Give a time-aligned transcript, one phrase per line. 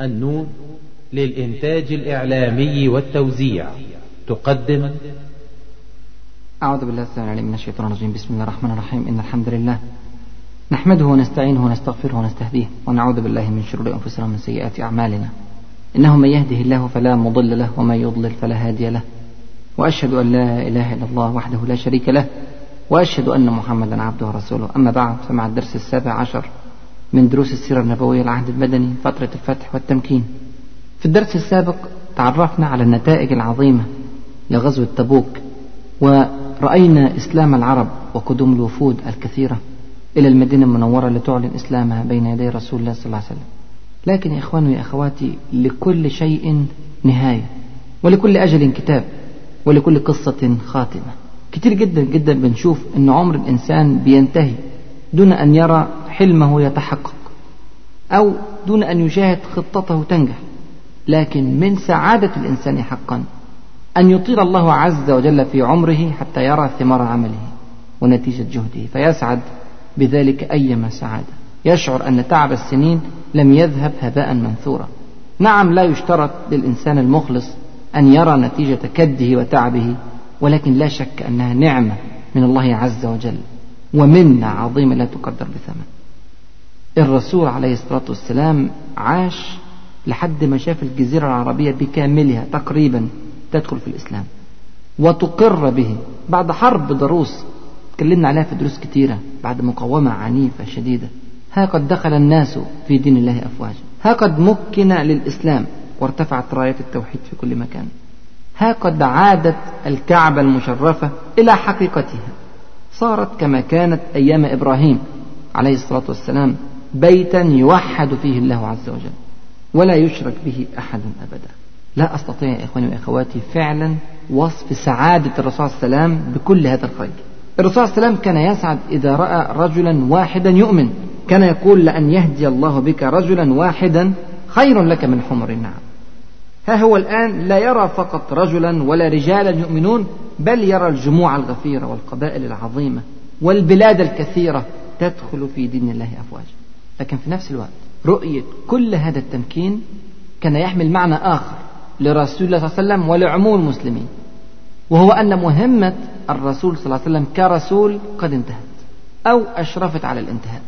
[0.00, 0.46] النون
[1.12, 3.66] للإنتاج الإعلامي والتوزيع.
[4.26, 4.90] تقدم.
[6.62, 8.12] أعوذ بالله السلام عليكم من الشيطان الرجيم.
[8.12, 9.08] بسم الله الرحمن الرحيم.
[9.08, 9.78] إن الحمد لله
[10.72, 15.28] نحمده ونستعينه ونستغفره ونستهديه ونعوذ بالله من شرور أنفسنا ومن سيئات أعمالنا.
[15.96, 19.00] إنه من يهده الله فلا مضل له ومن يضلل فلا هادي له.
[19.78, 22.26] وأشهد أن لا إله إلا الله وحده لا شريك له.
[22.90, 24.68] وأشهد أن محمدا عبده ورسوله.
[24.76, 26.44] أما بعد فمع الدرس السابع عشر
[27.16, 30.24] من دروس السيرة النبوية العهد المدني فترة الفتح والتمكين.
[30.98, 31.76] في الدرس السابق
[32.16, 33.84] تعرفنا على النتائج العظيمة
[34.50, 35.26] لغزوة تبوك
[36.00, 39.58] ورأينا إسلام العرب وقدوم الوفود الكثيرة
[40.16, 43.46] إلى المدينة المنورة لتعلن إسلامها بين يدي رسول الله صلى الله عليه وسلم.
[44.06, 46.66] لكن يا إخواني يا أخواتي لكل شيء
[47.04, 47.46] نهاية
[48.02, 49.04] ولكل أجل كتاب
[49.64, 51.12] ولكل قصة خاتمة.
[51.52, 54.54] كتير جدا جدا بنشوف أن عمر الإنسان بينتهي
[55.16, 57.14] دون أن يرى حلمه يتحقق
[58.12, 58.32] أو
[58.66, 60.38] دون أن يشاهد خطته تنجح
[61.08, 63.24] لكن من سعادة الإنسان حقا
[63.96, 67.40] أن يطيل الله عز وجل في عمره حتى يرى ثمار عمله
[68.00, 68.86] ونتيجة جهده.
[68.92, 69.40] فيسعد
[69.96, 71.26] بذلك أيما سعادة.
[71.64, 73.00] يشعر أن تعب السنين
[73.34, 74.88] لم يذهب هباء منثورا.
[75.38, 77.46] نعم لا يشترط للإنسان المخلص
[77.96, 79.94] أن يرى نتيجة كده وتعبه
[80.40, 81.94] ولكن لا شك أنها نعمة
[82.34, 83.38] من الله عز وجل.
[83.96, 85.84] ومنة عظيمة لا تقدر بثمن.
[86.98, 89.58] الرسول عليه الصلاة والسلام عاش
[90.06, 93.08] لحد ما شاف الجزيرة العربية بكاملها تقريبا
[93.52, 94.24] تدخل في الإسلام.
[94.98, 95.96] وتقر به
[96.28, 97.44] بعد حرب ضروس
[97.96, 101.08] تكلمنا عليها في دروس كتيرة بعد مقاومة عنيفة شديدة.
[101.52, 102.58] ها قد دخل الناس
[102.88, 103.84] في دين الله أفواجا.
[104.02, 105.66] ها قد مكن للإسلام
[106.00, 107.88] وارتفعت راية التوحيد في كل مكان.
[108.58, 112.28] ها قد عادت الكعبة المشرفة إلى حقيقتها.
[112.98, 114.98] صارت كما كانت أيام إبراهيم
[115.54, 116.56] عليه الصلاة والسلام
[116.94, 119.16] بيتا يوحد فيه الله عز وجل
[119.74, 121.50] ولا يشرك به أحد أبدا.
[121.96, 123.94] لا أستطيع يا إخواني وأخواتي فعلا
[124.30, 127.10] وصف سعادة الرسول صلى الله عليه وسلم بكل هذا الخير.
[127.60, 130.90] الرسول صلى الله عليه وسلم كان يسعد إذا رأى رجلا واحدا يؤمن
[131.28, 134.12] كان يقول لأن يهدي الله بك رجلا واحدا
[134.48, 135.85] خير لك من حمر النعم.
[136.66, 140.06] ها هو الآن لا يرى فقط رجلا ولا رجالا يؤمنون
[140.38, 143.02] بل يرى الجموع الغفيرة والقبائل العظيمة
[143.42, 144.66] والبلاد الكثيرة
[145.00, 146.46] تدخل في دين الله أفواجا.
[147.00, 147.68] لكن في نفس الوقت
[148.06, 149.82] رؤية كل هذا التمكين
[150.40, 151.56] كان يحمل معنى آخر
[152.00, 154.06] لرسول الله صلى الله عليه وسلم ولعموم المسلمين
[154.90, 155.94] وهو أن مهمة
[156.30, 158.56] الرسول صلى الله عليه وسلم كرسول قد انتهت
[159.26, 160.62] أو أشرفت على الانتهاء.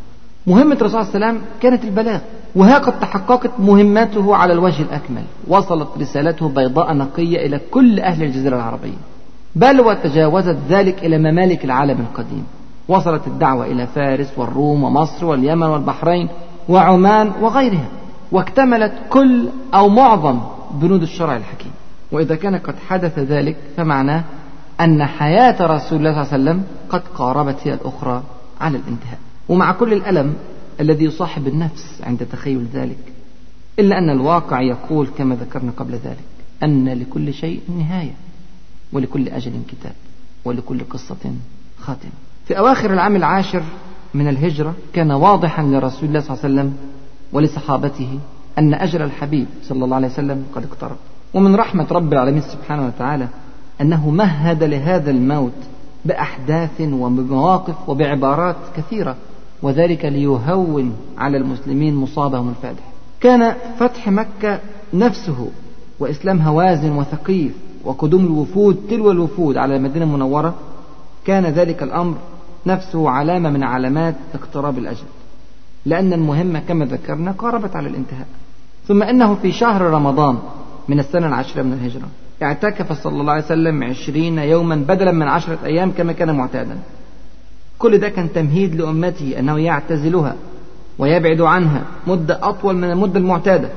[0.49, 2.21] مهمة الرسول صلى الله عليه وسلم كانت البلاغ
[2.57, 8.57] وها قد تحققت مهمته على الوجه الأكمل وصلت رسالته بيضاء نقية إلى كل أهل الجزيرة
[8.57, 9.01] العربية.
[9.57, 12.45] بل وتجاوزت ذلك إلى ممالك العالم القديم.
[12.89, 16.29] وصلت الدعوة إلى فارس والروم ومصر واليمن والبحرين
[16.69, 17.89] وعمان وغيرها
[18.33, 21.73] واكتملت كل أو معظم بنود الشرع الحكيم.
[22.13, 24.23] وإذا كان قد حدث ذلك فمعناه
[24.81, 28.23] أن حياة رسول الله صلى الله عليه وسلم قد قاربت هي الأخرى
[28.61, 29.19] على الانتهاء.
[29.49, 30.35] ومع كل الألم
[30.81, 33.13] الذي يصاحب النفس عند تخيل ذلك
[33.79, 36.25] إلا أن الواقع يقول كما ذكرنا قبل ذلك
[36.63, 38.15] أن لكل شيء نهاية
[38.93, 39.93] ولكل أجل كتاب
[40.45, 41.33] ولكل قصة
[41.79, 42.11] خاتمة.
[42.47, 43.63] في أواخر العام العاشر
[44.15, 46.77] من الهجرة كان واضحا لرسول الله صلى الله عليه وسلم
[47.33, 48.19] ولصحابته
[48.59, 50.97] أن أجل الحبيب صلى الله عليه وسلم قد اقترب.
[51.35, 53.29] ومن رحمة رب العالمين سبحانه وتعالى
[53.81, 55.53] أنه مهد لهذا الموت
[56.05, 59.17] بأحداث وبمواقف وبعبارات كثيرة
[59.63, 62.83] وذلك ليهون على المسلمين مصابهم الفادح
[63.21, 64.61] كان فتح مكة
[64.95, 65.49] نفسه
[65.99, 67.53] وإسلام هوازن وثقيف
[67.85, 70.55] وقدوم الوفود تلو الوفود على المدينة المنورة
[71.25, 72.17] كان ذلك الأمر
[72.67, 75.07] نفسه علامة من علامات اقتراب الأجل.
[75.87, 78.27] لأن المهمة كما ذكرنا قاربت على الانتهاء.
[78.87, 80.39] ثم إنه في شهر رمضان
[80.89, 82.09] من السنة العاشرة من الهجرة
[82.43, 86.79] اعتكف صلى الله عليه وسلم عشرين يوما بدلا من عشرة أيام كما كان معتادا.
[87.79, 90.35] كل ده كان تمهيد لأمته أنه يعتزلها
[90.99, 93.69] ويبعد عنها مدة أطول من المدة المعتادة.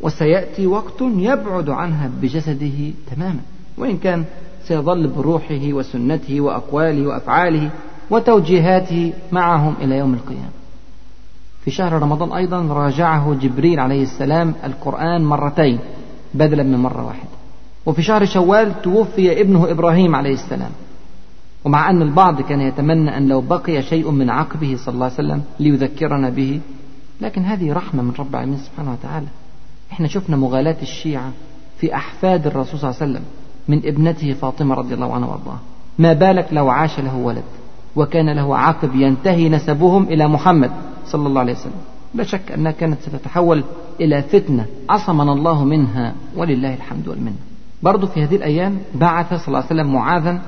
[0.00, 3.40] وسيأتي وقت يبعد عنها بجسده تماما.
[3.78, 4.24] وإن كان
[4.64, 7.70] سيظل بروحه وسنته وأقواله وأفعاله
[8.10, 10.50] وتوجيهاته معهم إلى يوم القيامة.
[11.64, 15.78] في شهر رمضان أيضا راجعه جبريل عليه السلام القرآن مرتين
[16.34, 17.28] بدلا من مرة واحدة.
[17.86, 20.70] وفي شهر شوال توفي ابنه إبراهيم عليه السلام.
[21.66, 25.42] ومع أن البعض كان يتمنى أن لو بقي شيء من عقبه صلى الله عليه وسلم
[25.60, 26.60] ليذكرنا به
[27.20, 29.26] لكن هذه رحمة من رب العالمين سبحانه وتعالى.
[29.92, 31.32] إحنا شفنا مغالاة الشيعة
[31.78, 33.24] في أحفاد الرسول صلى الله عليه وسلم
[33.68, 35.60] من ابنته فاطمة رضي الله عنها وأرضاها.
[35.98, 37.44] ما بالك لو عاش له ولد
[37.96, 40.70] وكان له عقب ينتهي نسبهم إلى محمد
[41.06, 41.80] صلى الله عليه وسلم.
[42.14, 43.64] لا شك أنها كانت ستتحول
[44.00, 47.36] إلى فتنة عصمنا الله منها ولله الحمد والمنة.
[47.82, 50.40] برضو في هذه الأيام بعث صلى الله عليه وسلم معاذا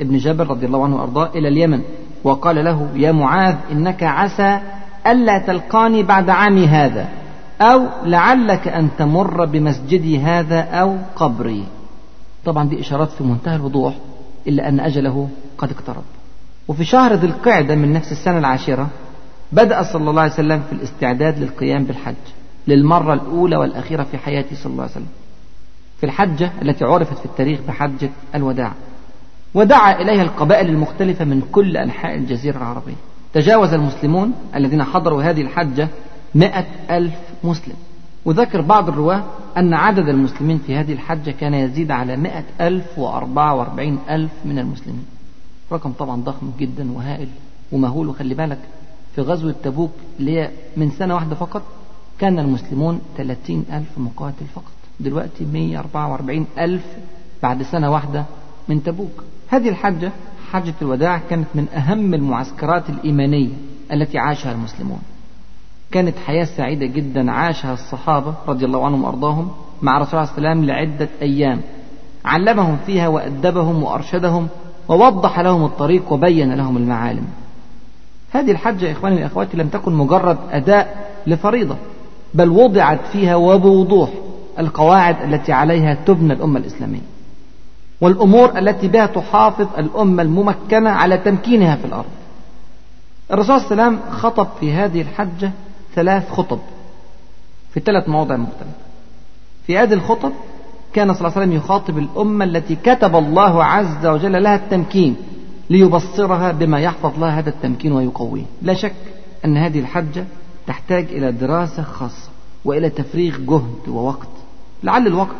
[0.00, 1.82] ابن جبل رضي الله عنه وأرضاه إلى اليمن
[2.24, 4.60] وقال له يا معاذ إنك عسى
[5.06, 7.08] ألا تلقاني بعد عامي هذا
[7.60, 11.64] أو لعلك أن تمر بمسجدي هذا أو قبري.
[12.44, 13.94] طبعا دي إشارات في منتهى الوضوح
[14.48, 15.28] إلا أن أجله
[15.58, 16.02] قد اقترب.
[16.68, 18.88] وفي شهر ذي القعدة من نفس السنة العاشرة
[19.52, 22.14] بدأ صلى الله عليه وسلم في الاستعداد للقيام بالحج
[22.68, 25.08] للمرة الأولى والأخيرة في حياته صلى الله عليه وسلم.
[26.00, 28.72] في الحجة التي عرفت في التاريخ بحجة الوداع.
[29.56, 32.94] ودعا إليها القبائل المختلفة من كل أنحاء الجزيرة العربية.
[33.32, 35.88] تجاوز المسلمون الذين حضروا هذه الحجة
[36.34, 37.14] مئة ألف
[37.44, 37.74] مسلم.
[38.24, 39.24] وذكر بعض الرواة
[39.56, 44.58] أن عدد المسلمين في هذه الحجة كان يزيد على مئة ألف وأربعة وأربعين ألف من
[44.58, 45.04] المسلمين.
[45.72, 47.28] رقم طبعا ضخم جدا وهائل
[47.72, 48.08] ومهول.
[48.08, 48.58] وخلي بالك
[49.14, 51.62] في غزوة تبوك اللي هي من سنة واحدة فقط
[52.18, 54.72] كان المسلمون 30 ألف مقاتل فقط.
[55.00, 56.84] دلوقتي 144 ألف
[57.42, 58.24] بعد سنة واحدة
[58.68, 59.24] من تبوك.
[59.48, 60.12] هذه الحجة
[60.52, 63.48] حجة الوداع كانت من أهم المعسكرات الإيمانية
[63.92, 64.98] التي عاشها المسلمون.
[65.90, 69.50] كانت حياة سعيدة جدا عاشها الصحابة رضي الله عنهم وأرضاهم
[69.82, 71.60] مع رسول الله صلى الله عليه وسلم لعدة أيام.
[72.24, 74.48] علمهم فيها وأدبهم وأرشدهم
[74.88, 77.26] ووضح لهم الطريق وبين لهم المعالم.
[78.30, 81.76] هذه الحجة إخواني وأخواتي لم تكن مجرد أداء لفريضة
[82.34, 84.10] بل وضعت فيها وبوضوح
[84.58, 87.15] القواعد التي عليها تبنى الأمة الإسلامية.
[88.00, 92.10] والأمور التي بها تحافظ الأمة الممكنة على تمكينها في الأرض.
[93.32, 95.50] الرسول صلى الله عليه وسلم خطب في هذه الحجة
[95.94, 96.58] ثلاث خطب
[97.74, 98.86] في ثلاث مواضع مختلفة.
[99.66, 100.32] في هذه الخطب
[100.92, 105.16] كان صلى الله عليه وسلم يخاطب الأمة التي كتب الله عز وجل لها التمكين
[105.70, 108.44] ليبصرها بما يحفظ لها هذا التمكين ويقويه.
[108.62, 108.94] لا شك
[109.44, 110.24] أن هذه الحجة
[110.66, 112.28] تحتاج إلى دراسة خاصة
[112.64, 114.28] وإلى تفريغ جهد ووقت.
[114.82, 115.36] لعل الوقت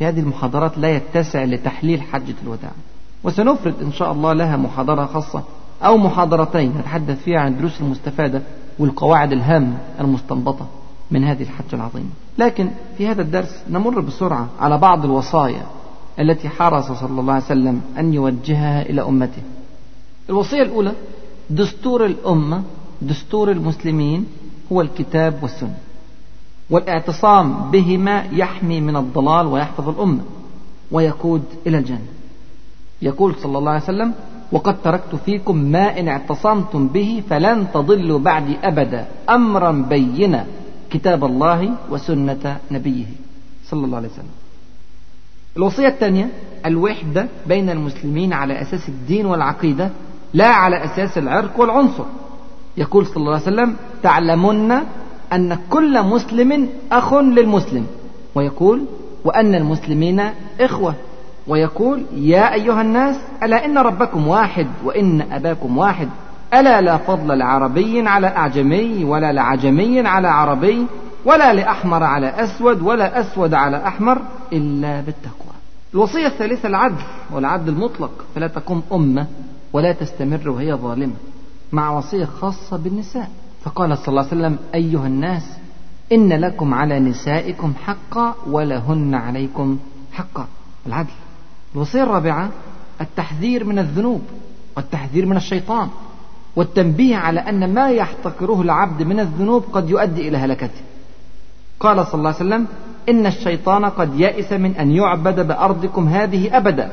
[0.00, 2.70] في هذه المحاضرات لا يتسع لتحليل حجة الوداع.
[3.24, 5.42] وسنفرد إن شاء الله لها محاضرة خاصة
[5.82, 8.42] أو محاضرتين نتحدث فيها عن الدروس المستفادة
[8.78, 10.66] والقواعد الهامة المستنبطة
[11.10, 12.08] من هذه الحجة العظيمة.
[12.38, 15.62] لكن في هذا الدرس نمر بسرعة على بعض الوصايا
[16.20, 19.42] التي حرص صلى الله عليه وسلم أن يوجهها إلى أمته.
[20.30, 20.92] الوصية الأولى
[21.50, 22.62] دستور الأمة
[23.02, 24.26] دستور المسلمين
[24.72, 25.74] هو الكتاب والسنة.
[26.70, 30.20] والاعتصام بهما يحمي من الضلال ويحفظ الأمة
[30.90, 32.06] ويقود إلى الجنة.
[33.02, 34.14] يقول صلى الله عليه وسلم
[34.52, 40.46] وقد تركت فيكم ما إن اعتصمتم به فلن تضلوا بعدي أبدا أمرا بينا
[40.90, 43.06] كتاب الله وسنة نبيه.
[43.64, 44.34] صلى الله عليه وسلم.
[45.56, 46.28] الوصية الثانية
[46.66, 49.90] الوحدة بين المسلمين على أساس الدين والعقيدة
[50.34, 52.04] لا على أساس العرق والعنصر.
[52.76, 54.72] يقول صلى الله عليه وسلم تعلمن
[55.32, 57.86] أن كل مسلم أخ للمسلم.
[58.34, 58.84] ويقول
[59.24, 60.30] وأن المسلمين
[60.60, 60.94] إخوة.
[61.48, 66.08] ويقول يا أيها الناس ألا إن ربكم واحد وإن أباكم واحد؟
[66.54, 70.86] ألا لا فضل لعربي على أعجمي ولا لعجمي على عربي
[71.24, 74.22] ولا لأحمر على أسود ولا أسود على أحمر
[74.52, 75.54] إلا بالتقوى.
[75.94, 79.26] الوصية الثالثة العدل والعدل المطلق فلا تقوم أمة
[79.72, 81.14] ولا تستمر وهي ظالمة
[81.72, 83.30] مع وصية خاصة بالنساء.
[83.64, 85.42] فقال صلى الله عليه وسلم أيها الناس
[86.12, 89.78] إن لكم على نسائكم حقا ولهن عليكم
[90.12, 90.46] حقا.
[90.86, 91.10] العدل.
[91.74, 92.50] الوصية الرابعة
[93.00, 94.22] التحذير من الذنوب
[94.76, 95.88] والتحذير من الشيطان
[96.56, 100.80] والتنبيه على أن ما يحتقره العبد من الذنوب قد يؤدي إلى هلكته.
[101.80, 102.66] قال صلى الله عليه وسلم
[103.08, 106.92] إن الشيطان قد يئس من أن يعبد بأرضكم هذه أبدا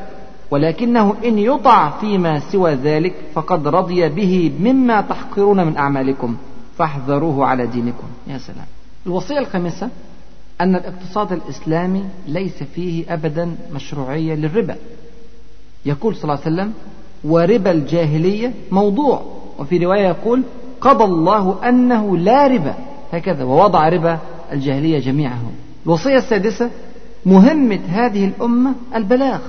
[0.51, 6.37] ولكنه إن يطع فيما سوى ذلك فقد رضي به مما تحقرون من أعمالكم.
[6.77, 8.07] فاحذروه على دينكم.
[8.27, 8.65] يا سلام.
[9.05, 9.89] الوصية الخامسة
[10.61, 14.75] أن الاقتصاد الإسلامي ليس فيه أبدا مشروعية للربا.
[15.85, 16.73] يقول صلى الله عليه وسلم
[17.23, 19.21] وربا الجاهلية موضوع.
[19.59, 20.43] وفي رواية يقول
[20.81, 22.73] قضى الله أنه لا ربا.
[23.13, 24.19] هكذا ووضع ربا
[24.51, 25.41] الجاهلية جميعه
[25.85, 26.69] الوصية السادسة
[27.25, 29.39] مهمة هذه الأمة البلاغ.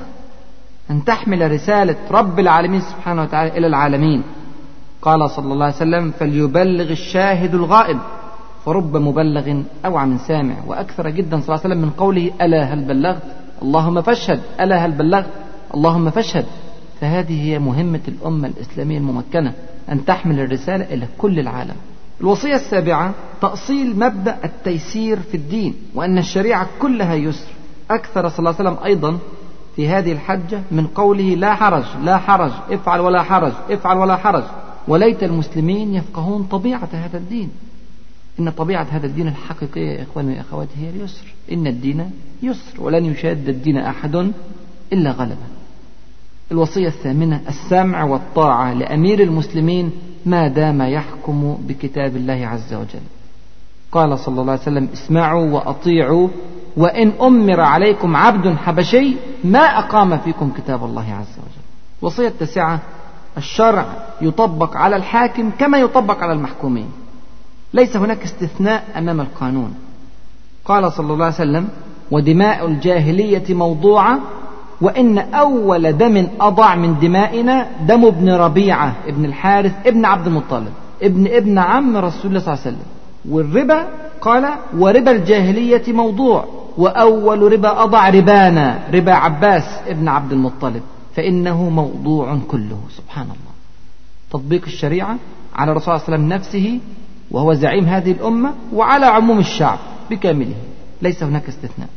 [0.90, 4.22] أن تحمل رسالة رب العالمين سبحانه وتعالى إلى العالمين.
[5.02, 7.98] قال صلى الله عليه وسلم فليبلغ الشاهد الغائب.
[8.64, 10.54] فرب مبلغ أوعى من سامع.
[10.66, 13.22] وأكثر جدا صلى الله عليه وسلم من قوله ألا هل بلغت؟
[13.62, 14.40] اللهم فاشهد.
[14.60, 15.30] ألا هل بلغت؟
[15.74, 16.46] اللهم فاشهد.
[17.00, 19.52] فهذه هي مهمة الأمة الإسلامية الممكنة
[19.92, 21.76] أن تحمل الرسالة إلى كل العالم.
[22.20, 27.50] الوصية السابعة تأصيل مبدأ التيسير في الدين وأن الشريعة كلها يسر.
[27.90, 29.18] أكثر صلى الله عليه وسلم أيضا
[29.76, 34.42] في هذه الحجة من قوله لا حرج لا حرج افعل ولا حرج افعل ولا حرج.
[34.88, 37.50] وليت المسلمين يفقهون طبيعة هذا الدين.
[38.40, 41.34] إن طبيعة هذا الدين الحقيقية يا إخواني وأخواتي هي اليسر.
[41.52, 42.10] إن الدين
[42.42, 44.32] يسر ولن يشاد الدين أحد
[44.92, 45.46] إلا غلبه
[46.52, 49.90] الوصية الثامنة السمع والطاعة لأمير المسلمين
[50.26, 53.06] ما دام يحكم بكتاب الله عز وجل.
[53.92, 56.28] قال صلى الله عليه وسلم اسمعوا وأطيعوا
[56.76, 61.62] وإن أمر عليكم عبد حبشي ما أقام فيكم كتاب الله عز وجل.
[62.02, 62.80] وصية التاسعة
[63.38, 63.86] الشرع
[64.20, 66.88] يطبق على الحاكم كما يطبق على المحكومين.
[67.74, 69.74] ليس هناك استثناء أمام القانون.
[70.64, 71.68] قال صلى الله عليه وسلم
[72.10, 74.18] ودماء الجاهلية موضوعة
[74.80, 81.26] وإن أول دم أضع من دمائنا دم ابن ربيعة ابن الحارث ابن عبد المطلب ابن
[81.26, 82.86] ابن عم رسول الله صلى الله عليه وسلم.
[83.30, 83.86] والربا
[84.20, 86.44] قال وربا الجاهلية موضوع
[86.78, 90.82] وأول ربا أضع ربانا ربا عباس ابن عبد المطلب.
[91.18, 93.54] فإنه موضوع كله سبحان الله
[94.30, 95.16] تطبيق الشريعة
[95.54, 96.80] على الرسول صلى الله عليه وسلم نفسه
[97.30, 99.78] وهو زعيم هذه الأمة وعلى عموم الشعب
[100.10, 100.54] بكامله.
[101.02, 101.88] ليس هناك استثناء.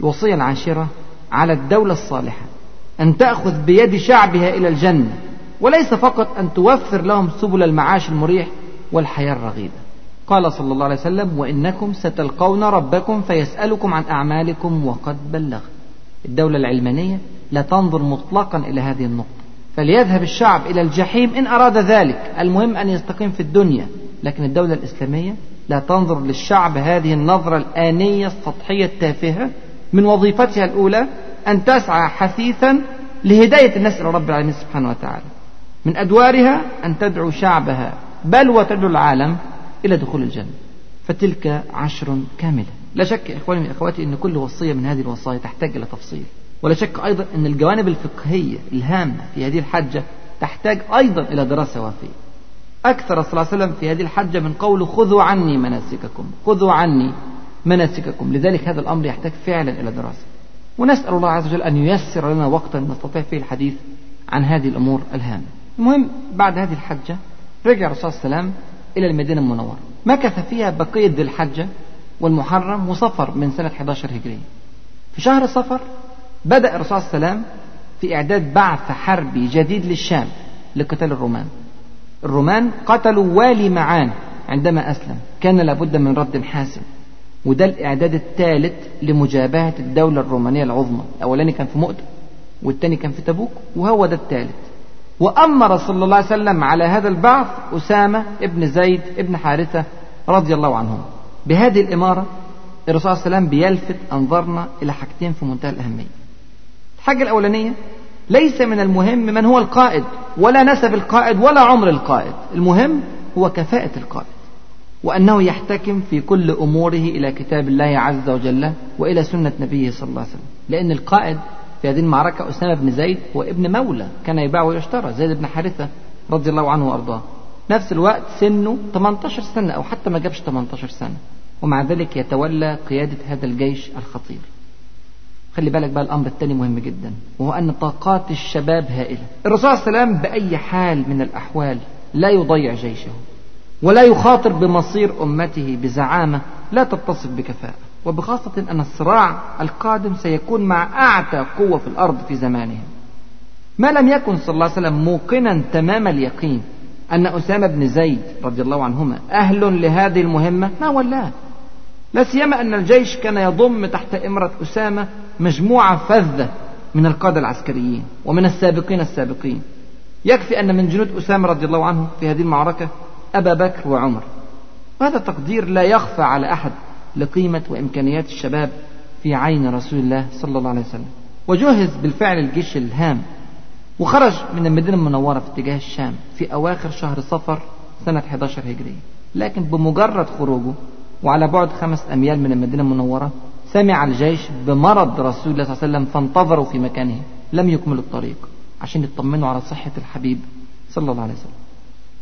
[0.00, 0.88] الوصية العاشرة
[1.32, 2.46] على الدولة الصالحة
[3.00, 5.16] أن تأخذ بيد شعبها إلى الجنة
[5.60, 8.48] وليس فقط أن توفر لهم سبل المعاش المريح
[8.92, 9.80] والحياة الرغيدة.
[10.26, 15.60] قال صلى الله عليه وسلم وإنكم ستلقون ربكم فيسألكم عن أعمالكم وقد بلغ
[16.24, 17.18] الدولة العلمانية
[17.52, 19.28] لا تنظر مطلقا إلى هذه النقطة.
[19.76, 22.32] فليذهب الشعب إلى الجحيم إن أراد ذلك.
[22.38, 23.86] المهم أن يستقيم في الدنيا.
[24.22, 25.34] لكن الدولة الإسلامية
[25.68, 29.50] لا تنظر للشعب هذه النظرة الآنية السطحية التافهة
[29.92, 31.06] من وظيفتها الأولى
[31.48, 32.80] أن تسعى حثيثا
[33.24, 35.24] لهداية الناس إلى رب العالمين سبحانه وتعالى.
[35.84, 37.92] من أدوارها أن تدعو شعبها
[38.24, 39.36] بل وتدعو العالم
[39.84, 40.50] إلى دخول الجنة.
[41.04, 42.66] فتلك عشر كاملة.
[42.94, 46.24] لا شك إخواني وأخواتي أن كل وصية من هذه الوصايا تحتاج إلى تفصيل.
[46.62, 50.02] ولا شك أيضا أن الجوانب الفقهية الهامة في هذه الحجة
[50.40, 52.08] تحتاج أيضا إلى دراسة وافية
[52.84, 57.12] أكثر صلى الله عليه وسلم في هذه الحجة من قوله خذوا عني مناسككم خذوا عني
[57.66, 58.32] مناسككم.
[58.32, 60.24] لذلك هذا الأمر يحتاج فعلا إلى دراسة.
[60.78, 63.74] ونسأل الله عز وجل أن ييسر لنا وقتا نستطيع فيه الحديث
[64.28, 65.44] عن هذه الأمور الهامة.
[65.78, 67.16] المهم بعد هذه الحجة
[67.66, 68.54] رجع الرسول صلى الله عليه وسلم
[68.96, 69.78] إلى المدينة المنورة.
[70.06, 71.68] مكث فيها بقية ذي الحجة
[72.20, 74.38] والمحرم وصفر من سنة 11 هجرية.
[75.14, 75.80] في شهر صفر
[76.44, 77.42] بدأ الرسول صلى الله عليه وسلم
[78.00, 80.26] في إعداد بعث حربي جديد للشام
[80.76, 81.46] لقتال الرومان.
[82.24, 84.10] الرومان قتلوا والي معان
[84.48, 85.16] عندما أسلم.
[85.40, 86.80] كان لابد من رد حاسم.
[87.44, 91.02] وده الإعداد الثالث لمجابهة الدولة الرومانية العظمى.
[91.16, 92.02] الأولاني كان في مؤتة
[92.62, 94.54] والثاني كان في تبوك وهو ده الثالث.
[95.20, 99.84] وأمر صلى الله عليه وسلم على هذا البعث أسامة ابن زيد ابن حارثة
[100.28, 101.00] رضي الله عنهم.
[101.46, 102.26] بهذه الإمارة
[102.88, 106.17] الرسول صلى الله عليه وسلم بيلفت أنظارنا إلى حاجتين في منتهى الأهمية.
[107.08, 107.72] الحاجة الأولانية
[108.30, 110.04] ليس من المهم من هو القائد
[110.36, 112.32] ولا نسب القائد ولا عمر القائد.
[112.54, 113.00] المهم
[113.38, 114.26] هو كفاءة القائد
[115.04, 120.20] وأنه يحتكم في كل أموره إلى كتاب الله عز وجل وإلى سنة نبيه صلى الله
[120.20, 120.42] عليه وسلم.
[120.68, 121.38] لأن القائد
[121.82, 125.88] في هذه المعركة أسامة بن زيد هو ابن مولى كان يباع ويشترى زيد بن حارثة
[126.30, 127.22] رضي الله عنه وأرضاه.
[127.70, 131.16] نفس الوقت سنه 18 سنة أو حتى ما جابش 18 سنة.
[131.62, 134.38] ومع ذلك يتولى قيادة هذا الجيش الخطير.
[135.58, 139.18] خلي بالك بقى الأمر الثاني مهم جدا وهو أن طاقات الشباب هائلة.
[139.46, 141.78] الرسول صلى الله عليه وسلم بأي حال من الأحوال
[142.14, 143.10] لا يضيع جيشه
[143.82, 146.40] ولا يخاطر بمصير أمته بزعامة
[146.72, 147.74] لا تتصف بكفاءة.
[148.04, 152.84] وبخاصة أن الصراع القادم سيكون مع أعتى قوة في الأرض في زمانهم.
[153.78, 156.62] ما لم يكن صلى الله عليه وسلم موقنا تمام اليقين
[157.12, 161.30] أن أسامة بن زيد رضي الله عنهما أهل لهذه المهمة ما ولاه
[162.14, 165.08] لا سيما أن الجيش كان يضم تحت إمرة أسامة
[165.40, 166.48] مجموعة فذة
[166.94, 169.62] من القادة العسكريين ومن السابقين السابقين.
[170.24, 172.88] يكفي أن من جنود أسامة رضي الله عنه في هذه المعركة
[173.34, 174.22] أبا بكر وعمر.
[175.00, 176.72] وهذا تقدير لا يخفى على أحد
[177.16, 178.70] لقيمة وإمكانيات الشباب
[179.22, 181.06] في عين رسول الله صلى الله عليه وسلم.
[181.48, 183.22] وجهز بالفعل الجيش الهام
[183.98, 187.62] وخرج من المدينة المنورة في اتجاه الشام في أواخر شهر صفر
[188.04, 189.00] سنة 11 هجرية.
[189.34, 190.72] لكن بمجرد خروجه
[191.22, 193.30] وعلى بعد خمس أميال من المدينة المنورة
[193.72, 197.20] سمع الجيش بمرض رسول الله صلى الله عليه وسلم فانتظروا في مكانه.
[197.52, 198.48] لم يكملوا الطريق
[198.80, 200.38] عشان يطمنوا على صحة الحبيب
[200.90, 201.58] صلى الله عليه وسلم.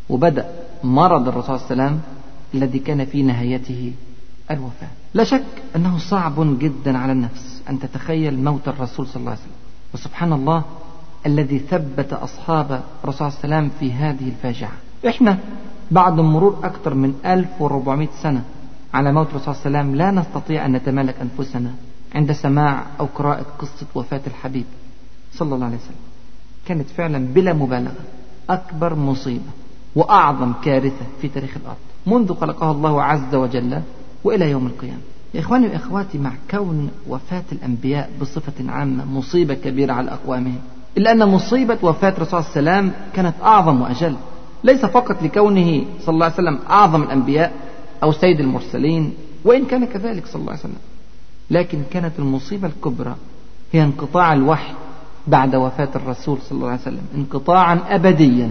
[0.09, 0.45] وبدأ
[0.83, 2.01] مرض الرسول صلى الله عليه وسلم
[2.53, 3.93] الذي كان في نهايته
[4.51, 4.87] الوفاة.
[5.13, 5.43] لا شك
[5.75, 9.57] أنه صعب جدا على النفس أن تتخيل موت الرسول صلى الله عليه وسلم.
[9.93, 10.63] وسبحان الله
[11.25, 14.71] الذي ثبت أصحاب الرسول صلى الله عليه وسلم في هذه الفاجعة.
[15.07, 15.37] إحنا
[15.91, 18.43] بعد مرور أكثر من 1400 سنة
[18.97, 21.71] على موت الرسول صلى الله عليه وسلم لا نستطيع أن نتمالك أنفسنا
[22.15, 24.65] عند سماع أو قراءة قصة وفاة الحبيب
[25.33, 26.03] صلى الله عليه وسلم.
[26.67, 28.03] كانت فعلا بلا مبالغة
[28.49, 29.51] أكبر مصيبة
[29.95, 31.77] وأعظم كارثة في تاريخ الأرض
[32.07, 33.81] منذ خلقها الله عز وجل
[34.23, 35.01] وإلى يوم القيامة.
[35.33, 40.59] يا إخواني وإخواتي مع كون وفاة الأنبياء بصفة عامة مصيبة كبيرة على أقوامهم
[40.97, 44.15] إلا أن مصيبة وفاة الرسول صلى الله عليه وسلم كانت أعظم وأجل
[44.63, 47.53] ليس فقط لكونه صلى الله عليه وسلم أعظم الأنبياء
[48.03, 49.13] أو سيد المرسلين
[49.45, 50.81] وإن كان كذلك صلى الله عليه وسلم.
[51.51, 53.15] لكن كانت المصيبة الكبرى
[53.71, 54.73] هي انقطاع الوحي
[55.27, 58.49] بعد وفاة الرسول صلى الله عليه وسلم انقطاعا أبديا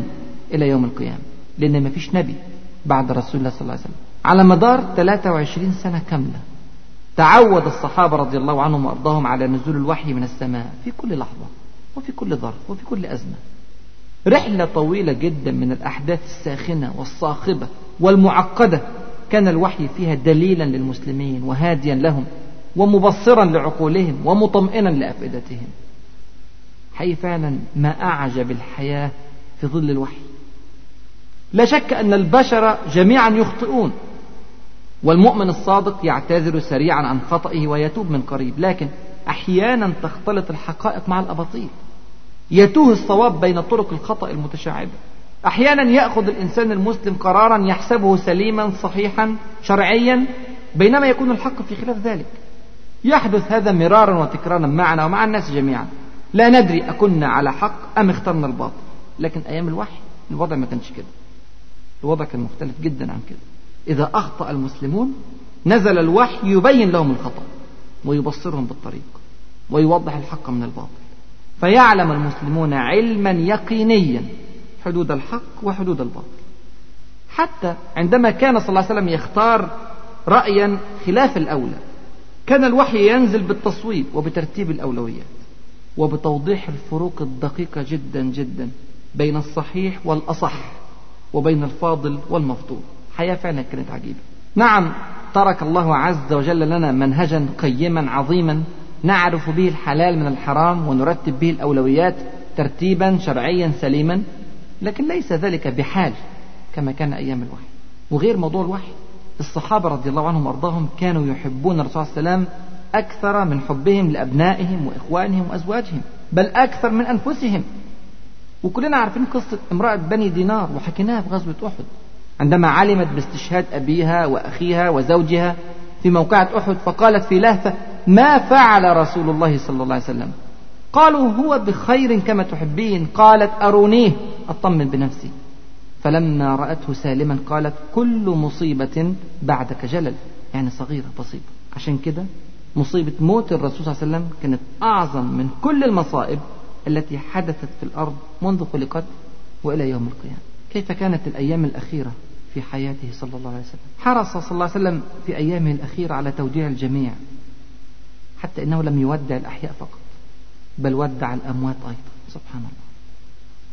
[0.55, 1.19] إلى يوم القيامة
[1.59, 2.35] لأن ما فيش نبي
[2.87, 3.95] بعد رسول الله صلى الله عليه وسلم.
[4.25, 6.41] على مدار 23 سنة كاملة
[7.17, 11.47] تعود الصحابة رضي الله عنهم وأرضاهم على نزول الوحي من السماء في كل لحظة
[11.97, 13.35] وفي كل ظرف وفي كل أزمة.
[14.27, 17.67] رحلة طويلة جدا من الأحداث الساخنة والصاخبة
[18.01, 18.81] والمعقدة
[19.31, 22.25] كان الوحي فيها دليلا للمسلمين وهاديا لهم
[22.77, 25.67] ومبصرا لعقولهم ومطمئنا لأفئدتهم.
[26.95, 29.11] حي فعلا ما أعجب الحياة
[29.61, 30.17] في ظل الوحي.
[31.53, 33.93] لا شك أن البشر جميعا يخطئون
[35.03, 38.89] والمؤمن الصادق يعتذر سريعا عن خطئه ويتوب من قريب لكن
[39.29, 41.69] أحيانا تختلط الحقائق مع الأباطيل.
[42.51, 44.91] يتوه الصواب بين طرق الخطأ المتشعبة.
[45.47, 50.27] أحيانا يأخذ الإنسان المسلم قرارا يحسبه سليما صحيحا شرعيا
[50.75, 52.27] بينما يكون الحق في خلاف ذلك.
[53.05, 55.87] يحدث هذا مرارا وتكرارا معنا ومع الناس جميعا.
[56.35, 58.75] لا ندري أكنا على حق أم اخترنا الباطل.
[59.19, 59.99] لكن أيام الوحي
[60.31, 61.07] الوضع ما كانش كده.
[62.05, 63.39] الوضع كان مختلف جدا عن كده.
[63.89, 65.15] إذا أخطأ المسلمون
[65.67, 67.43] نزل الوحي يبين لهم الخطأ
[68.05, 69.03] ويبصرهم بالطريق
[69.71, 70.89] ويوضح الحق من الباطل.
[71.61, 74.23] فيعلم المسلمون علما يقينيا
[74.87, 76.27] حدود الحق وحدود الباطل.
[77.31, 79.71] حتى عندما كان صلى الله عليه وسلم يختار
[80.29, 81.79] رأيا خلاف الأولى
[82.47, 85.37] كان الوحي ينزل بالتصويب وبترتيب الأولويات
[85.97, 88.69] وبتوضيح الفروق الدقيقة جدا جدا
[89.15, 90.73] بين الصحيح والأصح
[91.33, 92.81] وبين الفاضل والمفضول.
[93.17, 94.19] حياة فعلا كانت عجيبة.
[94.55, 94.93] نعم
[95.35, 98.63] ترك الله عز وجل لنا منهجا قيما عظيما
[99.03, 102.15] نعرف به الحلال من الحرام ونرتب به الأولويات
[102.57, 104.23] ترتيبا شرعيا سليما
[104.83, 106.13] لكن ليس ذلك بحال
[106.75, 107.65] كما كان أيام الوحي.
[108.11, 108.93] وغير موضوع الوحي
[109.41, 112.55] الصحابة رضي الله عنهم وأرضاهم كانوا يحبون الرسول صلى الله عليه وسلم
[112.95, 116.01] أكثر من حبهم لأبنائهم وإخوانهم وأزواجهم
[116.33, 117.63] بل أكثر من أنفسهم.
[118.63, 121.85] وكلنا عارفين قصة امرأة بني دينار وحكيناها في غزوة أحد.
[122.41, 125.57] عندما علمت باستشهاد أبيها وأخيها وزوجها
[126.03, 127.75] في موقعة أحد فقالت في لهفة
[128.07, 130.33] ما فعل رسول الله صلى الله عليه وسلم؟
[130.93, 133.07] قالوا هو بخير كما تحبين.
[133.15, 134.13] قالت أرونيه
[134.49, 135.31] أطمن بنفسي.
[136.03, 140.15] فلما رأته سالما قالت كل مصيبة بعدك جلل.
[140.55, 141.45] يعني صغيرة بسيطة.
[141.77, 142.25] عشان كده
[142.77, 146.39] مصيبة موت الرسول صلى الله عليه وسلم كانت أعظم من كل المصائب
[146.87, 149.05] التي حدثت في الأرض منذ خلقت
[149.65, 150.39] وإلى يوم القيامة.
[150.73, 152.13] كيف كانت الأيام الأخيرة
[152.55, 156.33] في حياته صلى الله عليه وسلم؟ حرص صلى الله عليه وسلم في أيامه الأخيرة على
[156.33, 157.13] توديع الجميع
[158.43, 159.99] حتى إنه لم يودع الأحياء فقط.
[160.79, 161.97] بل ودع الأموات أيضا.
[162.29, 162.87] سبحان الله.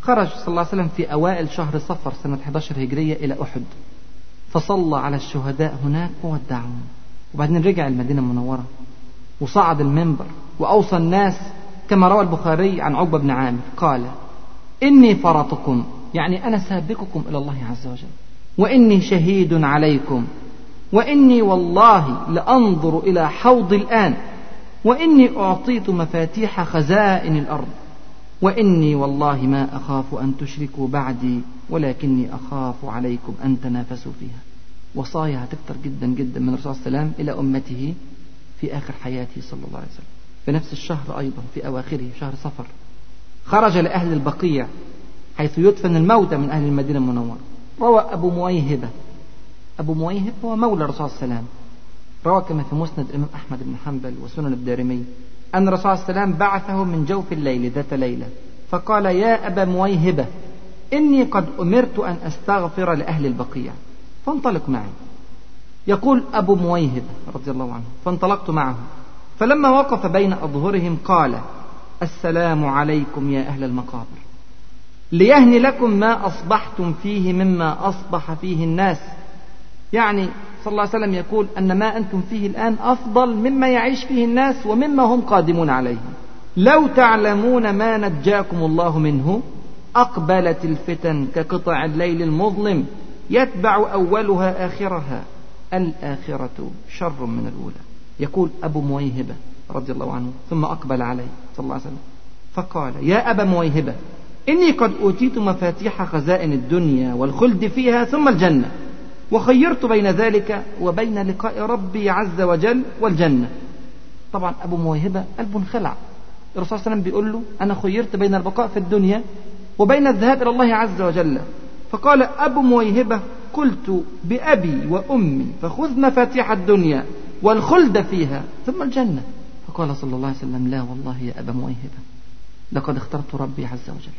[0.02, 3.64] خرج صلى الله عليه وسلم في أوائل شهر صفر سنة 11 هجرية إلى أحد.
[4.50, 6.82] فصلى على الشهداء هناك وودعهم.
[7.34, 8.64] وبعدين رجع المدينة المنورة
[9.42, 10.26] وصعد المنبر
[10.60, 11.36] وأوصى الناس
[11.90, 13.60] كما روى البخاري عن عقبة بن عامر.
[13.78, 14.06] قال
[14.84, 18.08] إني فرطكم يعني أنا سابقكم إلى الله عز وجل.
[18.58, 20.26] وإني شهيد عليكم.
[20.92, 24.18] وإني والله لأنظر إلى حوض الآن
[24.84, 27.68] وإني أعطيت مفاتيح خزائن الأرض.
[28.42, 34.40] وإني والله ما أخاف أن تشركوا بعدي ولكني أخاف عليكم أن تنافسوا فيها.
[34.96, 37.94] وصايا هتكتر جدا جدا من الرسول صلى الله عليه وسلم إلى أمته
[38.62, 40.06] في آخر حياته صلى الله عليه وسلم.
[40.46, 42.66] في نفس الشهر أيضا في أواخره شهر صفر.
[43.46, 44.68] خرج لأهل البقيع
[45.38, 47.38] حيث يدفن الموتى من أهل المدينة المنورة.
[47.82, 48.90] روى أبو مويهبة.
[49.80, 51.48] أبو مويهب هو مولى الرسول صلى الله عليه وسلم.
[52.26, 55.06] روى كما في مسند الإمام أحمد بن حنبل وسنن الدارمي
[55.56, 58.28] أن الرسول صلى الله عليه وسلم بعثه من جوف الليل ذات ليلة
[58.70, 60.26] فقال يا أبا مويهبة
[60.94, 63.74] إني قد أمرت أن أستغفر لأهل البقيع
[64.26, 64.90] فانطلق معي.
[65.88, 67.04] يقول أبو مويهب
[67.36, 68.76] رضي الله عنه فانطلقت معه
[69.40, 71.40] فلما وقف بين أظهرهم قال
[72.02, 74.24] السلام عليكم يا أهل المقابر
[75.12, 78.98] ليهني لكم ما أصبحتم فيه مما أصبح فيه الناس.
[79.94, 80.30] يعني
[80.64, 84.66] صلى الله عليه وسلم يقول أن ما أنتم فيه الآن أفضل مما يعيش فيه الناس
[84.66, 85.98] ومما هم قادمون عليه.
[86.58, 89.42] لو تعلمون ما نجاكم الله منه
[89.96, 92.86] أقبلت الفتن كقطع الليل المظلم
[93.30, 95.24] يتبع أولها آخرها.
[95.74, 97.82] الآخرة شر من الأولى.
[98.20, 99.36] يقول أبو مويهبة
[99.72, 101.98] رضي الله عنه ثم أقبل عليه صلى الله عليه وسلم.
[102.54, 103.94] فقال يا أبا مويهبة
[104.50, 108.72] إني قد أوتيت مفاتيح خزائن الدنيا والخلد فيها ثم الجنة.
[109.34, 113.50] وخيرت بين ذلك وبين لقاء ربي عز وجل والجنة.
[114.34, 115.94] طبعا أبو موهبة قلبه انخلع
[116.56, 119.22] الرسول صلى الله عليه وسلم بيقول له أنا خيرت بين البقاء في الدنيا
[119.80, 121.40] وبين الذهاب إلى الله عز وجل.
[121.92, 123.20] فقال أبو مويهبة
[123.54, 127.06] قلت بأبي وأمي فخذ مفاتيح الدنيا
[127.42, 129.24] والخلد فيها ثم الجنة.
[129.68, 132.00] فقال صلى الله عليه وسلم لا والله يا أبا مويهبة
[132.72, 134.18] لقد اخترت ربي عز وجل.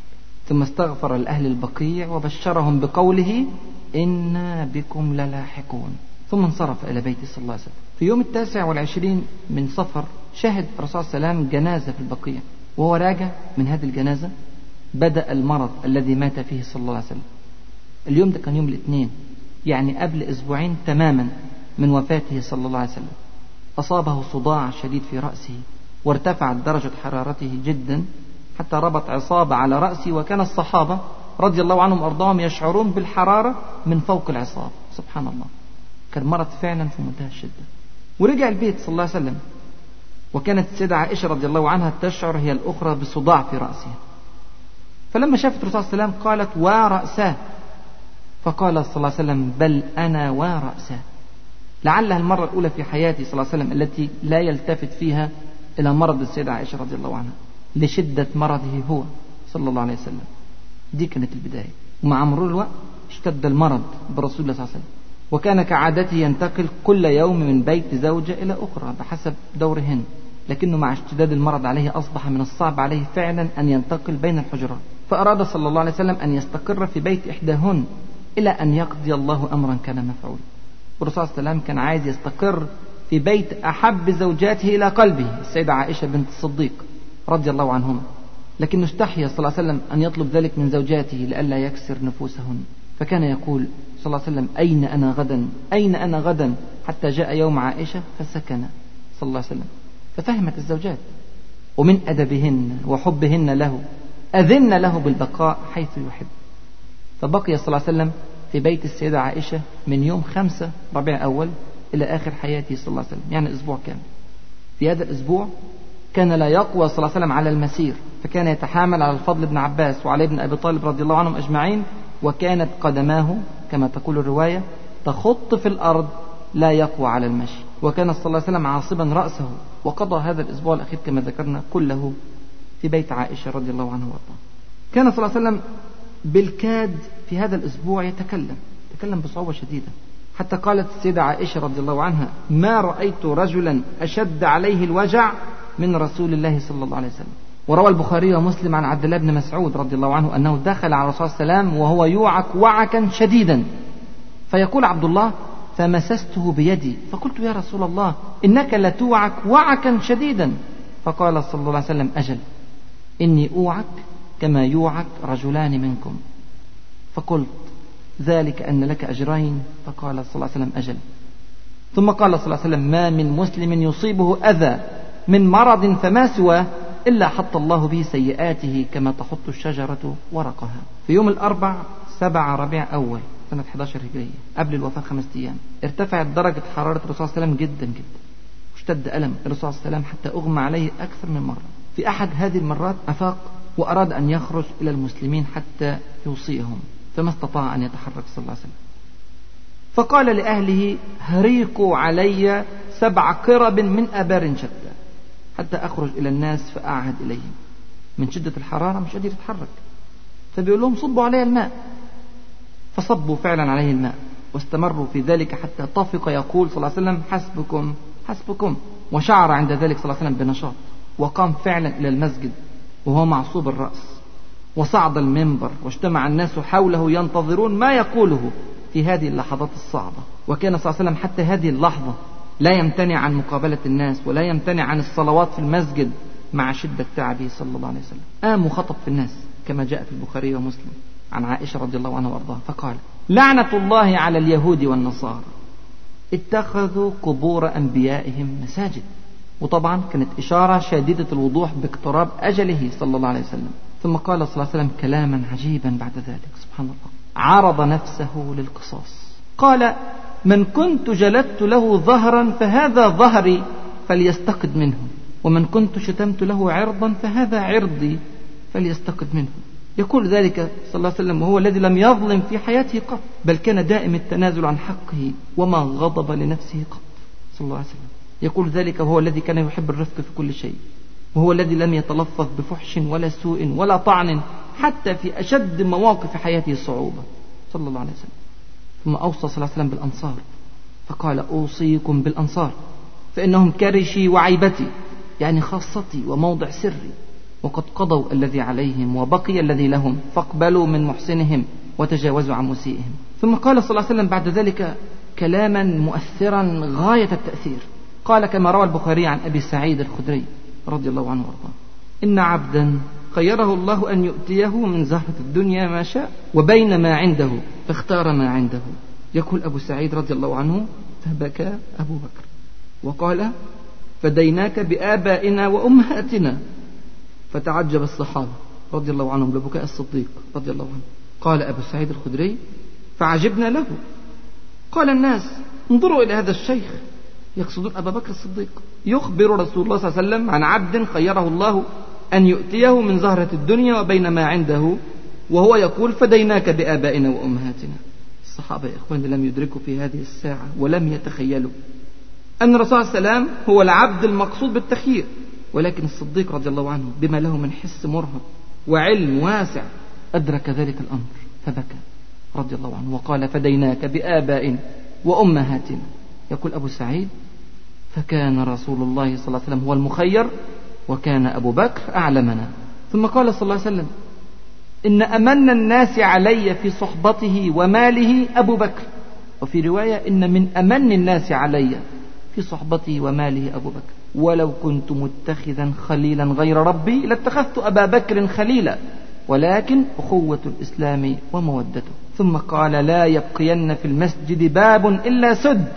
[0.49, 3.47] ثم استغفر لأهل البقيع وبشرهم بقوله
[3.95, 5.97] إنا بكم للاحقون.
[6.31, 7.75] ثم انصرف إلى بيته صلى الله عليه وسلم.
[7.99, 10.05] في يوم التاسع والعشرين من صفر
[10.35, 12.41] شهد الرسول صلى الله عليه وسلم جنازة في البقيع.
[12.77, 14.31] وهو راجع من هذه الجنازة
[14.95, 17.23] بدأ المرض الذي مات فيه صلى الله عليه وسلم.
[18.09, 19.11] اليوم ده كان يوم الاثنين
[19.67, 21.29] يعني قبل أسبوعين تماما
[21.79, 23.09] من وفاته صلى الله عليه وسلم.
[23.79, 25.55] أصابه صداع شديد في رأسه
[26.05, 28.05] وارتفعت درجة حرارته جدا
[28.59, 30.99] حتى ربط عصابة على رأسه وكان الصحابة
[31.41, 33.55] رضي الله عنهم وأرضاهم يشعرون بالحرارة
[33.87, 35.47] من فوق العصابة سبحان الله.
[36.13, 37.65] كان مرض فعلا في منتهى الشدة.
[38.21, 39.37] ورجع البيت صلى الله عليه وسلم.
[40.35, 43.95] وكانت السيدة عائشة رضي الله عنها تشعر هي الأخرى بصداع في رأسها.
[45.13, 47.35] فلما شافت الرسول صلى الله عليه وسلم قالت ورأساه
[48.45, 50.99] فقال صلى الله عليه وسلم بل أنا ورأساه
[51.85, 55.31] لعلها المرة الأولى في حياتي صلى الله عليه وسلم التي لا يلتفت فيها
[55.79, 57.33] إلى مرض السيدة عائشة رضي الله عنها.
[57.77, 59.03] لشدة مرضه هو
[59.53, 60.21] صلى الله عليه وسلم.
[60.95, 61.71] دي كانت البداية.
[62.03, 62.69] ومع مرور الوقت
[63.11, 63.83] اشتد المرض
[64.17, 64.91] برسول الله صلى الله عليه وسلم.
[65.31, 70.03] وكان كعادته ينتقل كل يوم من بيت زوجة إلى أخرى بحسب دورهن.
[70.49, 74.79] لكنه مع اشتداد المرض عليه أصبح من الصعب عليه فعلا أن ينتقل بين الحجرات.
[75.11, 77.85] فأراد صلى الله عليه وسلم أن يستقر في بيت إحداهن
[78.39, 80.41] إلى أن يقضي الله أمرا كان مفعولا.
[81.01, 82.67] والرسول صلى الله عليه وسلم كان عايز يستقر
[83.11, 85.41] في بيت أحب زوجاته إلى قلبه.
[85.41, 86.73] السيدة عائشة بنت الصديق
[87.29, 88.01] رضي الله عنهما.
[88.61, 92.65] لكنه استحيا صلى الله عليه وسلم أن يطلب ذلك من زوجاته لئلا يكسر نفوسهن.
[92.99, 93.67] فكان يقول
[93.99, 96.55] صلى الله عليه وسلم أين أنا غدا؟ أين أنا غدا؟
[96.87, 98.63] حتى جاء يوم عائشة فسكن
[99.21, 99.67] صلى الله عليه وسلم.
[100.17, 100.99] ففهمت الزوجات.
[101.77, 103.81] ومن أدبهن وحبهن له
[104.35, 106.27] أذن له بالبقاء حيث يحب.
[107.21, 108.13] فبقي صلى الله عليه وسلم
[108.53, 111.49] في بيت السيدة عائشة من يوم خمسة ربيع أول
[111.95, 113.33] إلى آخر حياته صلى الله عليه وسلم.
[113.33, 114.01] يعني أسبوع كامل.
[114.79, 115.49] في هذا الأسبوع
[116.15, 120.07] كان لا يقوى صلى الله عليه وسلم على المسير فكان يتحامل على الفضل بن عباس
[120.07, 121.83] وعلي بن أبي طالب رضي الله عنهم أجمعين
[122.23, 123.37] وكانت قدماه
[123.71, 124.63] كما تقول الرواية
[125.05, 126.09] تخط في الأرض
[126.55, 129.49] لا يقوى على المشي وكان صلى الله عليه وسلم عاصبا رأسه
[129.85, 132.13] وقضى هذا الأسبوع الأخير كما ذكرنا كله
[132.83, 134.39] في بيت عائشة رضي الله عنه وارضاه
[134.95, 135.61] كان صلى الله عليه وسلم
[136.25, 136.97] بالكاد
[137.29, 138.57] في هذا الأسبوع يتكلم
[138.95, 139.87] يتكلم بصعوبة شديدة.
[140.39, 145.33] حتى قالت السيدة عائشة رضي الله عنها ما رأيت رجلا أشد عليه الوجع
[145.79, 147.35] من رسول الله صلى الله عليه وسلم.
[147.69, 151.31] وروى البخاري ومسلم عن عبد الله بن مسعود رضي الله عنه أنه دخل على الرسول
[151.31, 153.65] صلى الله عليه وسلم وهو يوعك وعكا شديدا.
[154.51, 155.33] فيقول عبد الله
[155.77, 156.97] فمسسته بيدي.
[157.13, 160.53] فقلت يا رسول الله إنك لتوعك وعكا شديدا.
[161.05, 162.39] فقال صلى الله عليه وسلم أجل
[163.23, 163.85] إني أوعك
[164.41, 166.17] كما يوعك رجلان منكم.
[167.15, 167.47] فقلت
[168.23, 169.63] ذلك أن لك أجرين.
[169.87, 170.97] فقال صلى الله عليه وسلم أجل.
[171.95, 174.81] ثم قال صلى الله عليه وسلم ما من مسلم يصيبه أذى.
[175.29, 176.67] من مرض فما سواه
[177.07, 180.81] إلا حط الله به سيئاته كما تحط الشجرة ورقها.
[181.07, 181.77] في يوم الأربع
[182.21, 187.37] سبع ربيع أول سنة 11 هجرية قبل الوفاة خمسة أيام ارتفعت درجة حرارة الرسول صلى
[187.37, 188.21] الله عليه وسلم جدا جدا
[188.75, 191.63] واشتد ألم الرسول صلى الله عليه وسلم حتى أغمى عليه أكثر من مرة.
[191.97, 193.37] في أحد هذه المرات أفاق
[193.79, 196.79] وأراد أن يخرج إلى المسلمين حتى يوصيهم
[197.17, 198.73] فما استطاع أن يتحرك صلى الله عليه وسلم.
[199.95, 202.65] فقال لأهله هريقوا علي
[202.99, 204.94] سبع قرب من أبار شتى.
[205.59, 207.53] حتى أخرج إلى الناس فأعهد إليهم.
[208.19, 209.69] من شدة الحرارة مش قادر يتحرك.
[210.57, 211.71] فبيقول لهم صبوا علي الماء.
[212.97, 214.15] فصبوا فعلا عليه الماء.
[214.55, 217.95] واستمروا في ذلك حتى طفق يقول صلى الله عليه وسلم حسبكم
[218.29, 218.77] حسبكم.
[219.13, 220.73] وشعر عند ذلك صلى الله عليه وسلم بنشاط.
[221.19, 222.51] وقام فعلا إلى المسجد
[223.07, 224.03] وهو معصوب الرأس.
[224.77, 225.71] وصعد المنبر.
[225.83, 228.51] واجتمع الناس حوله ينتظرون ما يقوله
[228.93, 230.23] في هذه اللحظات الصعبة.
[230.49, 232.15] وكان صلى الله عليه وسلم حتى هذه اللحظة
[232.61, 236.11] لا يمتنع عن مقابلة الناس ولا يمتنع عن الصلوات في المسجد
[236.53, 238.21] مع شدة تعبه صلى الله عليه وسلم.
[238.45, 239.31] قام وخطب في الناس
[239.69, 240.93] كما جاء في البخاري ومسلم
[241.33, 242.97] عن عائشة رضي الله عنها وأرضاها فقال
[243.29, 245.41] لعنة الله على اليهود والنصارى.
[246.35, 249.03] اتخذوا قبور أنبيائهم مساجد.
[249.61, 253.71] وطبعا كانت إشارة شديدة الوضوح باقتراب أجله صلى الله عليه وسلم.
[254.03, 257.11] ثم قال صلى الله عليه وسلم كلاما عجيبا بعد ذلك سبحان الله.
[257.37, 259.25] عرض نفسه للقصاص.
[259.59, 259.95] قال
[260.45, 263.63] من كنت جلدت له ظهرا فهذا ظهري
[264.09, 264.97] فليستقد منه.
[265.45, 268.19] ومن كنت شتمت له عرضا فهذا عرضي
[268.73, 269.49] فليستقد منه.
[269.99, 270.57] يقول ذلك
[270.93, 274.65] صلى الله عليه وسلم وهو الذي لم يظلم في حياته قط بل كان دائم التنازل
[274.65, 277.01] عن حقه وما غضب لنفسه قط
[277.59, 278.09] صلى الله عليه وسلم.
[278.43, 280.75] يقول ذلك وهو الذي كان يحب الرفق في كل شيء.
[281.35, 284.41] وهو الذي لم يتلفظ بفحش ولا سوء ولا طعن
[284.79, 287.23] حتى في أشد مواقف حياته الصعوبة
[287.73, 288.44] صلى الله عليه وسلم.
[289.05, 290.35] ثم أوصى صلى الله عليه وسلم بالأنصار
[291.09, 292.71] فقال أوصيكم بالأنصار
[293.37, 294.87] فإنهم كرشي وعيبتي
[295.41, 297.11] يعني خاصتي وموضع سري
[297.63, 301.65] وقد قضوا الذي عليهم وبقي الذي لهم فاقبلوا من محسنهم
[301.99, 303.13] وتجاوزوا عن مسيئهم.
[303.41, 304.97] ثم قال صلى الله عليه وسلم بعد ذلك
[305.39, 307.79] كلاما مؤثرا غاية التأثير.
[308.25, 310.45] قال كما روى البخاري عن أبي سعيد الخدري
[310.89, 311.75] رضي الله عنه وارضاه
[312.25, 313.01] إن عبدا
[313.35, 317.51] خيره الله أن يؤتيه من زهرة الدنيا ما شاء وبين ما عنده
[317.89, 318.81] فاختار ما عنده.
[319.35, 320.87] يقول أبو سعيد رضي الله عنه
[321.25, 322.45] فبكى أبو بكر.
[323.03, 323.51] وقال
[324.23, 326.59] فديناك بآبائنا وأمهاتنا.
[327.53, 328.53] فتعجب الصحابة
[328.93, 331.03] رضي الله عنهم لبكاء الصديق رضي الله عنه.
[331.41, 332.57] قال أبو سعيد الخدري
[333.19, 333.87] فعجبنا له.
[334.93, 335.43] قال الناس
[335.91, 336.91] انظروا إلى هذا الشيخ.
[337.57, 338.69] يقصدون أبا بكر الصديق.
[339.07, 341.83] يخبر رسول الله صلى الله عليه وسلم عن عبد خيره الله
[342.33, 344.97] أن يؤتيه من زهرة الدنيا وبين ما عنده
[345.51, 347.95] وهو يقول فديناك بآبائنا وأمهاتنا.
[348.45, 351.71] الصحابة يا إخواني لم يدركوا في هذه الساعة ولم يتخيلوا
[352.63, 355.25] أن الرسول صلى الله عليه وسلم هو العبد المقصود بالتخيير.
[355.73, 358.43] ولكن الصديق رضي الله عنه بما له من حس مرهق
[358.89, 359.83] وعلم واسع
[360.35, 361.27] أدرك ذلك الأمر
[361.67, 361.99] فبكى
[362.57, 364.79] رضي الله عنه وقال فديناك بآبائنا
[365.25, 366.03] وأمهاتنا.
[366.51, 367.29] يقول أبو سعيد
[368.15, 370.47] فكان رسول الله صلى الله عليه وسلم هو المخير
[371.09, 372.67] وكان أبو بكر أعلمنا.
[373.13, 374.07] ثم قال صلى الله عليه وسلم
[375.07, 379.03] إن أمن الناس علي في صحبته وماله أبو بكر.
[379.61, 381.97] وفي رواية إن من أمن الناس علي
[382.55, 384.15] في صحبته وماله أبو بكر.
[384.35, 388.97] ولو كنت متخذا خليلا غير ربي لاتخذت أبا بكر خليلا
[389.49, 392.13] ولكن أخوة الإسلام ومودته.
[392.39, 395.89] ثم قال لا يبقين في المسجد باب إلا سد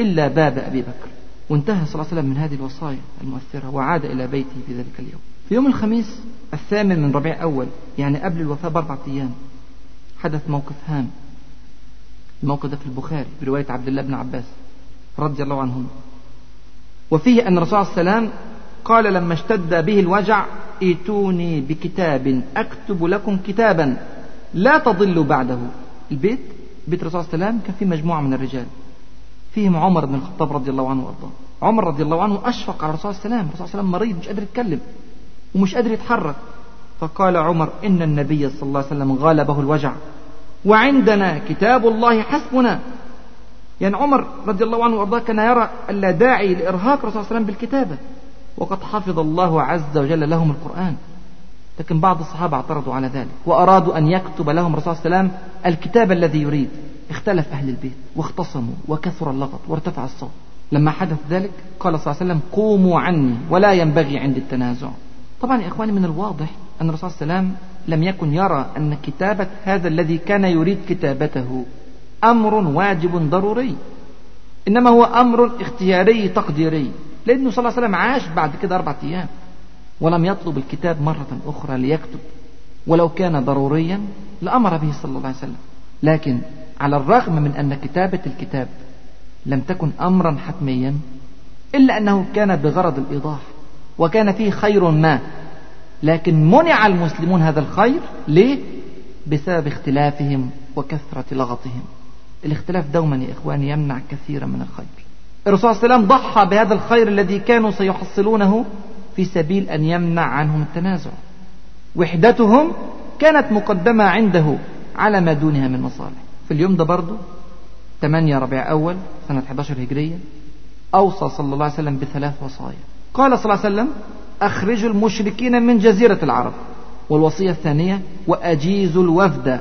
[0.00, 1.09] إلا باب أبي بكر.
[1.50, 5.20] وانتهى صلى الله عليه وسلم من هذه الوصايا المؤثرة وعاد إلى بيته في ذلك اليوم.
[5.48, 6.20] في يوم الخميس
[6.54, 7.66] الثامن من ربيع أول
[7.98, 9.30] يعني قبل الوفاة بأربعة أيام
[10.18, 11.10] حدث موقف هام.
[12.42, 14.44] الموقف ده في البخاري برواية عبد الله بن عباس
[15.18, 15.86] رضي الله عنهما.
[17.10, 18.38] وفيه أن الرسول صلى الله عليه وسلم
[18.84, 20.46] قال لما اشتد به الوجع
[20.82, 23.96] ائتوني بكتاب أكتب لكم كتابا
[24.54, 25.58] لا تضلوا بعده.
[26.10, 26.40] البيت
[26.88, 28.66] بيت الرسول صلى الله عليه وسلم كان فيه مجموعة من الرجال.
[29.54, 31.30] فيهم عمر بن الخطاب رضي الله عنه وأرضاه.
[31.62, 33.48] عمر رضي الله عنه أشفق على الرسول صلى الله عليه وسلم.
[33.48, 34.80] الرسول صلى الله عليه وسلم مريض مش قادر يتكلم
[35.54, 36.34] ومش قادر يتحرك.
[37.00, 39.92] فقال عمر إن النبي صلى الله عليه وسلم غالبه الوجع.
[40.64, 42.80] وعندنا كتاب الله حسبنا.
[43.80, 47.36] يعني عمر رضي الله عنه وأرضاه كان يرى ألا داعي لإرهاق الرسول صلى الله عليه
[47.36, 47.96] وسلم بالكتابة.
[48.58, 50.94] وقد حفظ الله عز وجل لهم القرآن.
[51.80, 55.49] لكن بعض الصحابة اعترضوا على ذلك وأرادوا أن يكتب لهم الرسول صلى الله عليه وسلم
[55.66, 56.68] الكتاب الذي يريد.
[57.10, 60.30] اختلف أهل البيت واختصموا وكثر اللغط وارتفع الصوت.
[60.72, 64.88] لما حدث ذلك قال صلى الله عليه وسلم قوموا عني ولا ينبغي عندي التنازع.
[65.40, 67.56] طبعا يا إخواني من الواضح أن الرسول صلى الله عليه وسلم
[67.88, 71.64] لم يكن يرى أن كتابة هذا الذي كان يريد كتابته
[72.24, 73.76] أمر واجب ضروري
[74.68, 76.90] إنما هو أمر اختياري تقديري
[77.26, 79.26] لأنه صلى الله عليه وسلم عاش بعد كده أربعة أيام
[80.00, 82.18] ولم يطلب الكتاب مرة أخرى ليكتب.
[82.86, 84.00] ولو كان ضروريا
[84.42, 85.56] لأمر به صلى الله عليه وسلم.
[86.02, 86.38] لكن
[86.80, 88.68] على الرغم من أن كتابة الكتاب
[89.46, 90.94] لم تكن أمرا حتميا
[91.74, 93.38] إلا أنه كان بغرض الإيضاح
[93.98, 95.18] وكان فيه خير ما.
[96.02, 98.58] لكن منع المسلمون هذا الخير ليه؟
[99.26, 101.82] بسبب اختلافهم وكثرة لغطهم.
[102.44, 104.86] الاختلاف دوما يا إخواني يمنع كثيرا من الخير.
[105.46, 108.64] الرسول صلى الله عليه وسلم ضحى بهذا الخير الذي كانوا سيحصلونه
[109.16, 111.10] في سبيل أن يمنع عنهم التنازع.
[111.96, 112.72] وحدتهم
[113.18, 114.56] كانت مقدمة عنده
[114.96, 116.20] على ما دونها من مصالح.
[116.48, 117.16] في اليوم ده برضه
[118.00, 118.96] 8 ربيع أول
[119.28, 120.18] سنة 11 هجرية
[120.94, 122.78] أوصى صلى الله عليه وسلم بثلاث وصايا.
[123.14, 123.88] قال صلى الله عليه وسلم
[124.42, 126.52] أخرجوا المشركين من جزيرة العرب.
[127.10, 129.60] والوصية الثانية وأجيزوا الوفد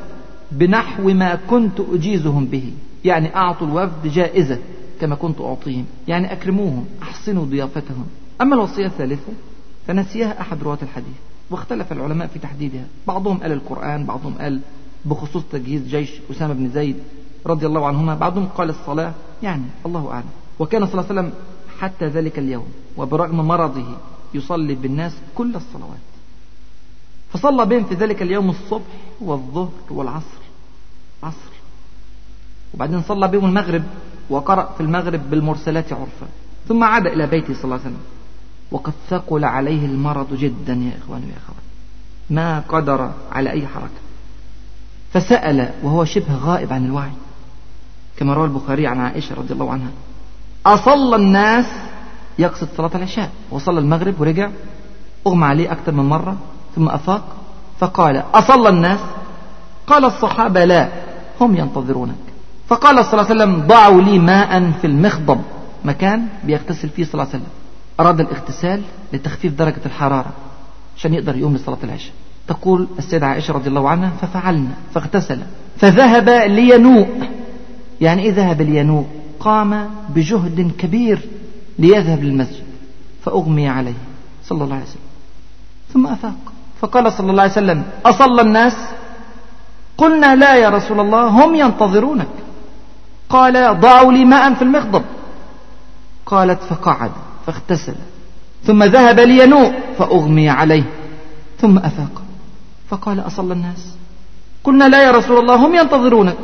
[0.51, 2.73] بنحو ما كنت أجيزهم به.
[3.05, 4.57] يعني أعطوا الوفد جائزة
[5.01, 5.85] كما كنت أعطيهم.
[6.07, 8.05] يعني أكرموهم أحسنوا ضيافتهم.
[8.41, 9.33] أما الوصية الثالثة
[9.87, 11.15] فنسيها أحد رواة الحديث.
[11.51, 12.85] واختلف العلماء في تحديدها.
[13.07, 14.61] بعضهم قال القرآن بعضهم قال
[15.05, 16.95] بخصوص تجهيز جيش أسامة بن زيد
[17.45, 20.29] رضي الله عنهما بعضهم قال الصلاة يعني الله أعلم.
[20.59, 21.33] وكان صلى الله عليه وسلم
[21.79, 23.97] حتى ذلك اليوم وبرغم مرضه
[24.33, 26.09] يصلي بالناس كل الصلوات.
[27.29, 30.41] فصلى بهم في ذلك اليوم الصبح والظهر والعصر.
[31.23, 31.51] عصر.
[32.73, 33.83] وبعدين صلى بهم المغرب
[34.29, 36.27] وقرأ في المغرب بالمرسلات عرفا.
[36.67, 38.18] ثم عاد إلى بيته صلى الله عليه وسلم.
[38.71, 41.63] وقد ثقل عليه المرض جدا يا إخواني ويا أخوات
[42.29, 43.99] ما قدر على أي حركة.
[45.13, 47.11] فسأل وهو شبه غائب عن الوعي.
[48.17, 49.89] كما روى البخاري عن عائشة رضي الله عنها.
[50.65, 51.65] أصلى الناس
[52.39, 53.29] يقصد صلاة العشاء.
[53.51, 54.49] وصلى المغرب ورجع.
[55.27, 56.37] أغمى عليه أكثر من مرة.
[56.75, 57.23] ثم أفاق.
[57.79, 58.99] فقال أصلى الناس؟
[59.87, 60.89] قال الصحابة لا
[61.41, 62.15] هم ينتظرونك.
[62.67, 65.41] فقال صلى الله عليه وسلم ضعوا لي ماء في المخضب.
[65.85, 67.58] مكان بيغتسل فيه صلى الله عليه وسلم.
[67.99, 68.81] أراد الاغتسال
[69.13, 70.31] لتخفيف درجة الحرارة
[70.97, 72.13] عشان يقدر يقوم لصلاة العشاء.
[72.47, 75.39] تقول السيدة عائشة رضي الله عنها ففعلنا فاغتسل.
[75.77, 77.29] فذهب لينوء.
[78.01, 79.05] يعني إيه ذهب لينوء؟
[79.39, 81.19] قام بجهد كبير
[81.79, 82.63] ليذهب للمسجد
[83.25, 83.93] فأغمي عليه
[84.45, 85.01] صلى الله عليه وسلم.
[85.93, 86.35] ثم أفاق.
[86.81, 88.77] فقال صلى الله عليه وسلم أصلى الناس؟
[89.97, 92.27] قلنا لا يا رسول الله هم ينتظرونك.
[93.29, 95.03] قال ضعوا لي ماء في المخضب.
[96.25, 97.11] قالت فقعد.
[97.51, 97.95] فاغتسل.
[98.63, 100.83] ثم ذهب لينوء فأغمي عليه.
[101.61, 102.21] ثم أفاق.
[102.89, 103.95] فقال أصلى الناس.
[104.63, 106.37] قلنا لا يا رسول الله هم ينتظرونك.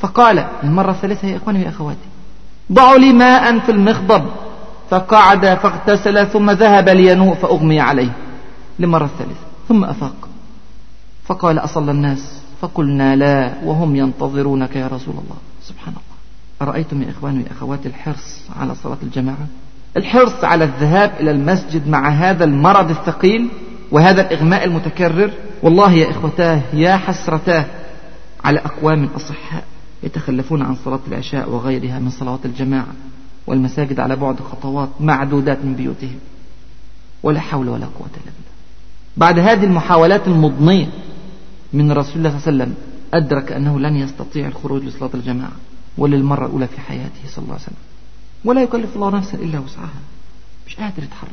[0.00, 2.08] فقال المرة الثالثة يا إخواني يا أخواتي
[2.72, 4.26] ضعوا لي ماء في المخضب.
[4.90, 8.12] فقعد فاغتسل ثم ذهب لينوء فأغمي عليه.
[8.78, 10.28] للمرة الثالثة ثم أفاق.
[11.24, 12.40] فقال أصلى الناس.
[12.60, 15.36] فقلنا لا وهم ينتظرونك يا رسول الله.
[15.62, 16.10] سبحان الله.
[16.62, 19.46] أرأيتم يا إخواني يا أخواتي الحرص على صلاة الجماعة؟
[19.96, 23.48] الحرص على الذهاب إلى المسجد مع هذا المرض الثقيل
[23.90, 25.30] وهذا الإغماء المتكرر
[25.62, 27.64] والله يا إخوتاه يا حسرتاه
[28.44, 29.64] على أقوام أصحاء
[30.02, 32.92] يتخلفون عن صلاة العشاء وغيرها من صلوات الجماعة
[33.46, 36.18] والمساجد على بعد خطوات معدودات من بيوتهم.
[37.22, 38.50] ولا حول ولا قوة إلا بالله.
[39.16, 40.86] بعد هذه المحاولات المضنية
[41.72, 42.74] من رسول الله صلى الله عليه وسلم
[43.14, 45.52] أدرك أنه لن يستطيع الخروج لصلاة الجماعة
[45.98, 47.89] وللمرة الأولى في حياته صلى الله عليه وسلم.
[48.44, 50.00] ولا يكلف الله نفسا إلا وسعها.
[50.66, 51.30] مش قادر يتحرك.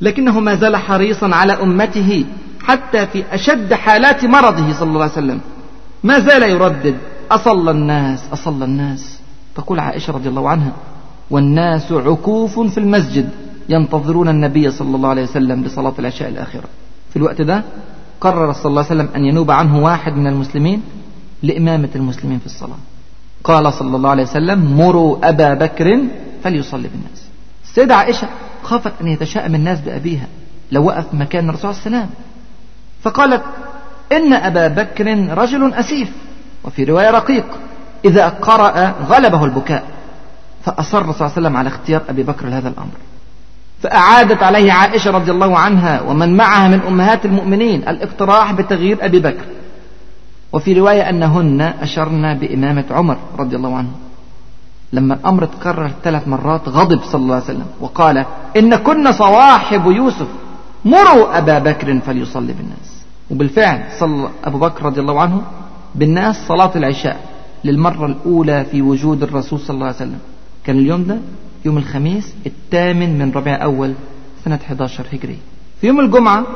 [0.00, 2.24] لكنه ما زال حريصا على أمته
[2.62, 5.40] حتى في أشد حالات مرضه صلى الله عليه وسلم.
[6.04, 6.96] ما زال يردد.
[7.30, 9.20] أصلى الناس أصلى الناس.
[9.54, 10.72] تقول عائشة رضي الله عنها
[11.30, 13.30] والناس عكوف في المسجد
[13.68, 16.64] ينتظرون النبي صلى الله عليه وسلم لصلاة العشاء الآخرة
[17.10, 17.64] في الوقت ده
[18.20, 20.82] قرر صلى الله عليه وسلم أن ينوب عنه واحد من المسلمين
[21.42, 22.78] لإمامة المسلمين في الصلاة.
[23.46, 25.98] قال صلى الله عليه وسلم مروا أبا بكر
[26.44, 27.20] فليصلي بالناس.
[27.64, 28.28] السيدة عائشة
[28.62, 30.26] خافت أن يتشائم الناس بأبيها
[30.72, 32.10] لو وقف مكان الرسول عليه وسلم.
[33.02, 33.42] فقالت
[34.12, 35.06] إن أبا بكر
[35.38, 36.10] رجل أسيف
[36.64, 37.44] وفي رواية رقيق
[38.04, 39.84] إذا قرأ غلبه البكاء.
[40.64, 42.96] فأصر صلى الله عليه وسلم على اختيار أبي بكر لهذا الأمر.
[43.82, 49.44] فأعادت عليه عائشة رضي الله عنها ومن معها من أمهات المؤمنين الاقتراح بتغيير أبي بكر.
[50.52, 53.90] وفي رواية أنهن أشرن بإمامة عمر رضي الله عنه.
[54.92, 58.24] لما الأمر تكرر ثلاث مرات غضب صلى الله عليه وسلم وقال
[58.56, 60.26] إن كنا صواحب يوسف
[60.84, 63.04] مروا أبا بكر فليصلي بالناس.
[63.30, 65.42] وبالفعل صلى أبو بكر رضي الله عنه
[65.94, 67.20] بالناس صلاة العشاء
[67.64, 70.18] للمرة الأولى في وجود الرسول صلى الله عليه وسلم.
[70.64, 71.18] كان اليوم ده
[71.64, 73.94] يوم الخميس الثامن من ربيع أول
[74.44, 75.38] سنة 11 هجري.
[75.80, 76.46] في يوم الجمعة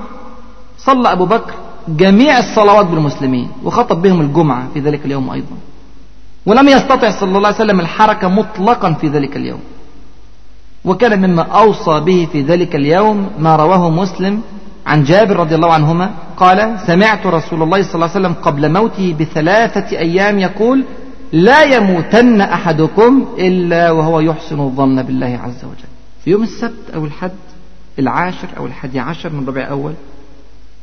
[0.79, 1.53] صلى أبو بكر
[1.89, 5.57] جميع الصلوات بالمسلمين وخطب بهم الجمعة في ذلك اليوم أيضا.
[6.47, 9.61] ولم يستطع صلى الله عليه وسلم الحركة مطلقا في ذلك اليوم.
[10.85, 14.43] وكان مما أوصى به في ذلك اليوم ما رواه مسلم
[14.87, 19.17] عن جابر رضي الله عنهما قال سمعت رسول الله صلى الله عليه وسلم قبل موته
[19.21, 20.85] بثلاثة أيام يقول
[21.33, 25.91] لا يموتن أحدكم إلا وهو يحسن الظن بالله عز وجل.
[26.25, 27.31] في يوم السبت أو الحد
[27.99, 29.93] العاشر أو الحادي عشر من ربيع أول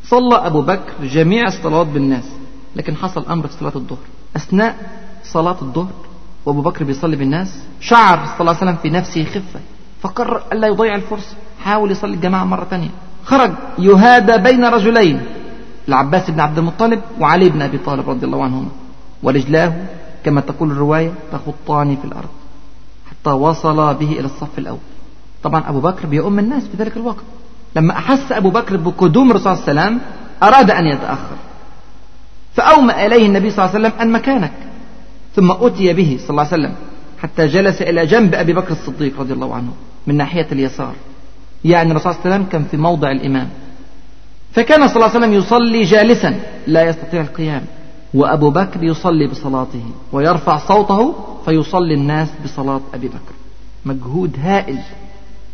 [0.09, 2.23] صلى أبو بكر جميع الصلوات بالناس
[2.75, 3.97] لكن حصل أمر في صلاة الظهر.
[4.35, 4.75] أثناء
[5.23, 5.91] صلاة الظهر
[6.45, 9.59] وأبو بكر بيصلي بالناس شعر صلى الله عليه وسلم في نفسه خفة
[10.01, 12.89] فقرر ألا يضيع الفرصة حاول يصلي الجماعة مرة ثانية
[13.25, 15.21] خرج يهادى بين رجلين
[15.87, 18.69] العباس بن عبد المطلب وعلي بن أبي طالب رضي الله عنهما.
[19.23, 19.73] ورجلاه
[20.23, 22.29] كما تقول الرواية تخطان في الأرض
[23.09, 24.77] حتى وصل به إلى الصف الأول.
[25.43, 27.23] طبعا أبو بكر بيؤم الناس في ذلك الوقت.
[27.75, 30.01] لما أحس أبو بكر بقدوم الرسول صلى الله عليه وسلم
[30.43, 31.37] أراد أن يتأخر.
[32.53, 34.53] فأومأ إليه النبي صلى الله عليه وسلم أن مكانك.
[35.35, 36.75] ثم أتي به صلى الله عليه وسلم
[37.21, 39.73] حتى جلس إلى جنب أبي بكر الصديق رضي الله عنه
[40.07, 40.93] من ناحية اليسار.
[41.65, 43.49] يعني الرسول صلى الله عليه وسلم كان في موضع الإمام.
[44.51, 47.65] فكان صلى الله عليه وسلم يصلي جالسا لا يستطيع القيام.
[48.13, 51.15] وأبو بكر يصلي بصلاته ويرفع صوته
[51.45, 53.35] فيصلي الناس بصلاة أبي بكر.
[53.85, 54.79] مجهود هائل.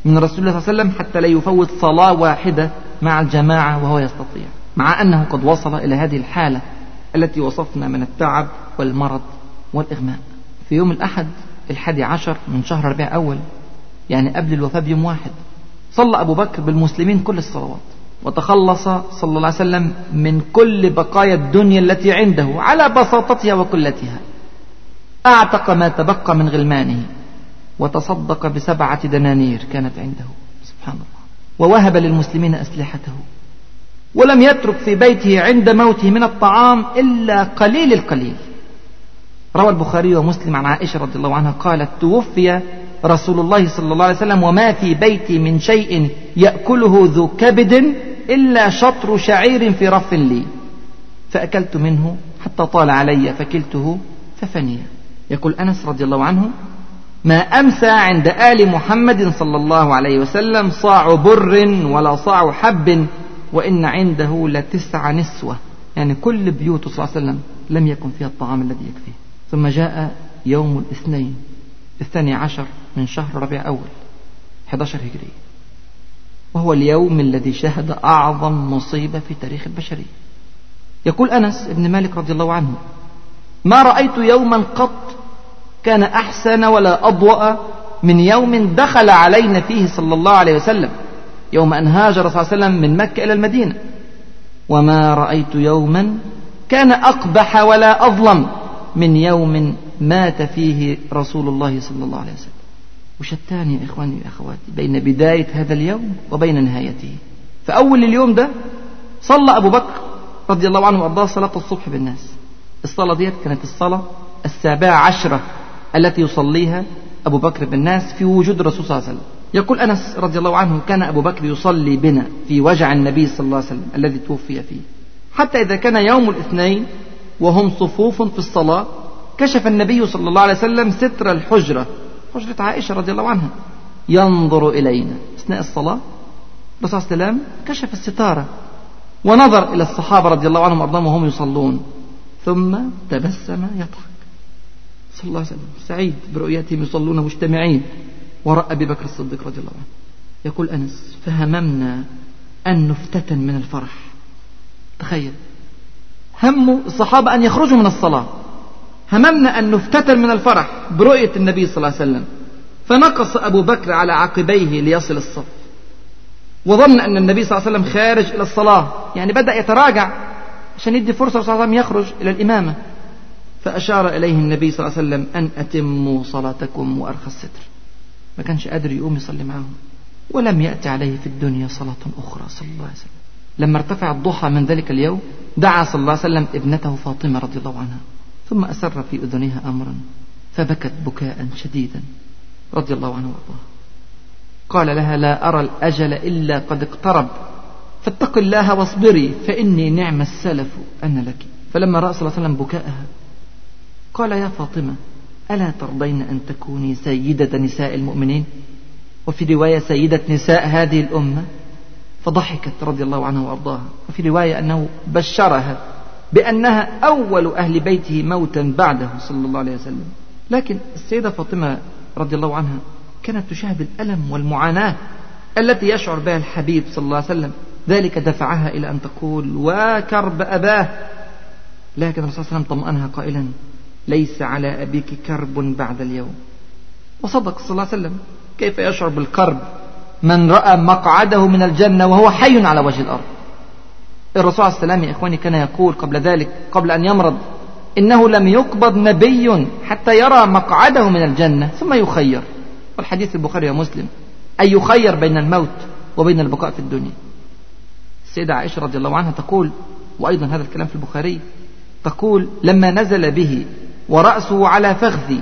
[0.06, 2.70] من رسول الله صلى الله عليه وسلم حتى لا يفوت صلاة واحدة
[3.02, 4.46] مع الجماعة وهو يستطيع.
[4.78, 6.62] مع أنه قد وصل إلى هذه الحالة
[7.16, 8.48] التي وصفنا من التعب
[8.80, 9.22] والمرض
[9.74, 10.18] والإغماء.
[10.70, 11.28] في يوم الأحد
[11.70, 13.38] الحادي عشر من شهر ربيع أول
[14.10, 15.32] يعني قبل الوفاة بيوم واحد
[15.94, 17.80] صلى أبو بكر بالمسلمين كل الصلوات
[18.24, 24.18] وتخلص صلى الله عليه وسلم من كل بقايا الدنيا التي عنده على بساطتها وكلتها.
[25.26, 27.04] أعتق ما تبقى من غلمانه.
[27.80, 30.26] وتصدق بسبعة دنانير كانت عنده.
[30.64, 31.24] سبحان الله.
[31.60, 33.14] ووهب للمسلمين أسلحته.
[34.16, 38.36] ولم يترك في بيته عند موته من الطعام إلا قليل القليل.
[39.56, 42.62] روى البخاري ومسلم عن عائشة رضي الله عنها قالت توفي
[43.06, 47.74] رسول الله صلى الله عليه وسلم وما في بيتي من شيء يأكله ذو كبد
[48.30, 50.44] إلا شطر شعير في رف لي.
[51.30, 53.98] فأكلت منه حتى طال علي فكلته
[54.42, 54.80] ففني.
[55.30, 56.50] يقول أنس رضي الله عنه
[57.26, 63.08] ما أمسى عند آل محمد صلى الله عليه وسلم صاع بر ولا صاع حب
[63.54, 65.58] وإن عنده لتسع نسوة.
[65.96, 69.12] يعني كل بيوت صلى الله عليه وسلم لم يكن فيها الطعام الذي يكفيه.
[69.52, 70.16] ثم جاء
[70.46, 71.36] يوم الاثنين
[72.02, 72.66] الثاني عشر
[72.98, 73.88] من شهر ربيع أول
[74.70, 75.28] 11 هجري.
[76.54, 80.14] وهو اليوم الذي شهد أعظم مصيبة في تاريخ البشرية.
[81.06, 82.74] يقول أنس بن مالك رضي الله عنه
[83.66, 85.16] ما رأيت يوما قط
[85.84, 87.56] كان أحسن ولا أضوأ
[88.04, 90.90] من يوم دخل علينا فيه صلى الله عليه وسلم
[91.54, 93.76] يوم أن هاجر صلى الله عليه وسلم من مكة إلى المدينة.
[94.70, 96.18] وما رأيت يوما
[96.70, 98.48] كان أقبح ولا أظلم
[98.96, 102.54] من يوم مات فيه رسول الله صلى الله عليه وسلم.
[103.20, 107.16] وشتان يا إخواني وأخواتي بين بداية هذا اليوم وبين نهايته.
[107.66, 108.50] فأول اليوم ده
[109.22, 109.94] صلى أبو بكر
[110.50, 112.30] رضي الله عنه وأرضاه صلاة الصبح بالناس.
[112.84, 114.02] الصلاة ديت كانت الصلاة
[114.46, 115.40] السابعة عشرة
[115.96, 116.84] التي يصليها
[117.26, 119.28] أبو بكر بالناس في وجود الرسول صلى الله عليه وسلم.
[119.54, 123.58] يقول أنس رضي الله عنه كان أبو بكر يصلي بنا في وجع النبي صلى الله
[123.58, 124.80] عليه وسلم الذي توفي فيه.
[125.34, 126.86] حتى إذا كان يوم الاثنين
[127.40, 128.86] وهم صفوف في الصلاة
[129.38, 131.88] كشف النبي صلى الله عليه وسلم ستر الحجرة.
[132.34, 133.50] حجرة عائشة رضي الله عنها.
[134.10, 135.16] ينظر إلينا.
[135.38, 135.98] أثناء الصلاة
[136.82, 138.46] الرسول صلى الله عليه وسلم كشف الستارة
[139.24, 141.84] ونظر إلى الصحابة رضي الله عنهم وأرضاهم وهم يصلون.
[142.46, 142.78] ثم
[143.10, 144.13] تبسم يضحك.
[145.16, 145.68] صلى الله عليه وسلم.
[145.88, 147.82] سعيد برؤيتهم يصلون مجتمعين.
[148.46, 149.86] وراء أبي بكر الصديق رضي الله عنه.
[150.46, 152.04] يقول أنس فهممنا
[152.68, 153.94] أن نفتتن من الفرح.
[155.00, 155.32] تخيل.
[156.44, 158.26] هم الصحابة أن يخرجوا من الصلاة.
[159.12, 162.26] هممنا أن نفتتن من الفرح برؤية النبي صلى الله عليه وسلم.
[162.86, 165.46] فنقص أبو بكر على عقبيه ليصل الصف.
[166.66, 168.94] وظن أن النبي صلى الله عليه وسلم خارج إلى الصلاة.
[169.16, 170.12] يعني بدأ يتراجع
[170.78, 172.76] عشان يدي فرصة صلى الله عليه وسلم يخرج إلى الإمامة.
[173.64, 177.64] فأشار إليه النبي صلى الله عليه وسلم أن أتموا صلاتكم وأرخى الستر.
[178.38, 179.74] ما كانش قادر يقوم يصلي معهم
[180.32, 183.10] ولم يأتي عليه في الدنيا صلاة أخرى صلى الله عليه وسلم.
[183.60, 185.20] لما ارتفع الضحى من ذلك اليوم
[185.58, 187.98] دعا صلى الله عليه وسلم ابنته فاطمة رضي الله عنها.
[188.50, 189.96] ثم أسر في أذنها أمرا
[190.54, 192.02] فبكت بكاء شديدا
[192.74, 193.64] رضي الله عنه وأرضاه.
[194.70, 197.28] قال لها لا أرى الأجل إلا قد اقترب.
[198.04, 200.68] فاتق الله واصبري فإني نعم السلف
[201.04, 201.46] أنا لك.
[201.74, 203.04] فلما رأى صلى الله عليه وسلم بكاءها
[204.14, 204.96] قال يا فاطمة
[205.52, 208.46] ألا ترضين أن تكوني سيدة نساء المؤمنين؟
[209.28, 211.44] وفي رواية سيدة نساء هذه الأمة
[212.26, 213.84] فضحكت رضي الله عنها وأرضاها.
[214.10, 215.78] وفي رواية أنه بشرها
[216.34, 220.06] بأنها أول أهل بيته موتا بعده صلى الله عليه وسلم.
[220.52, 221.78] لكن السيدة فاطمة
[222.18, 222.78] رضي الله عنها
[223.24, 224.96] كانت تشاهد الألم والمعاناة
[225.58, 227.52] التي يشعر بها الحبيب صلى الله عليه وسلم.
[227.90, 230.90] ذلك دفعها إلى أن تقول وكرب أباه.
[231.98, 233.46] لكن الرسول صلى الله عليه وسلم طمأنها قائلا
[234.08, 236.36] ليس على أبيك كرب بعد اليوم.
[237.22, 238.18] وصدق صلى الله عليه وسلم.
[238.58, 239.60] كيف يشعر بالكرب
[240.24, 243.24] من رأى مقعده من الجنة وهو حي على وجه الأرض.
[244.38, 247.38] الرسول عليه السلام يا إخواني كان يقول قبل ذلك قبل أن يمرض
[247.98, 252.42] إنه لم يقبض نبي حتى يرى مقعده من الجنة ثم يخير.
[252.98, 254.08] والحديث البخاري ومسلم
[254.60, 255.78] أن يخير بين الموت
[256.18, 257.12] وبين البقاء في الدنيا.
[258.26, 259.72] السيدة عائشة رضي الله عنها تقول
[260.20, 261.40] وأيضا هذا الكلام في البخاري
[262.04, 263.66] تقول لما نزل به
[264.14, 265.42] ورأسه على فخذي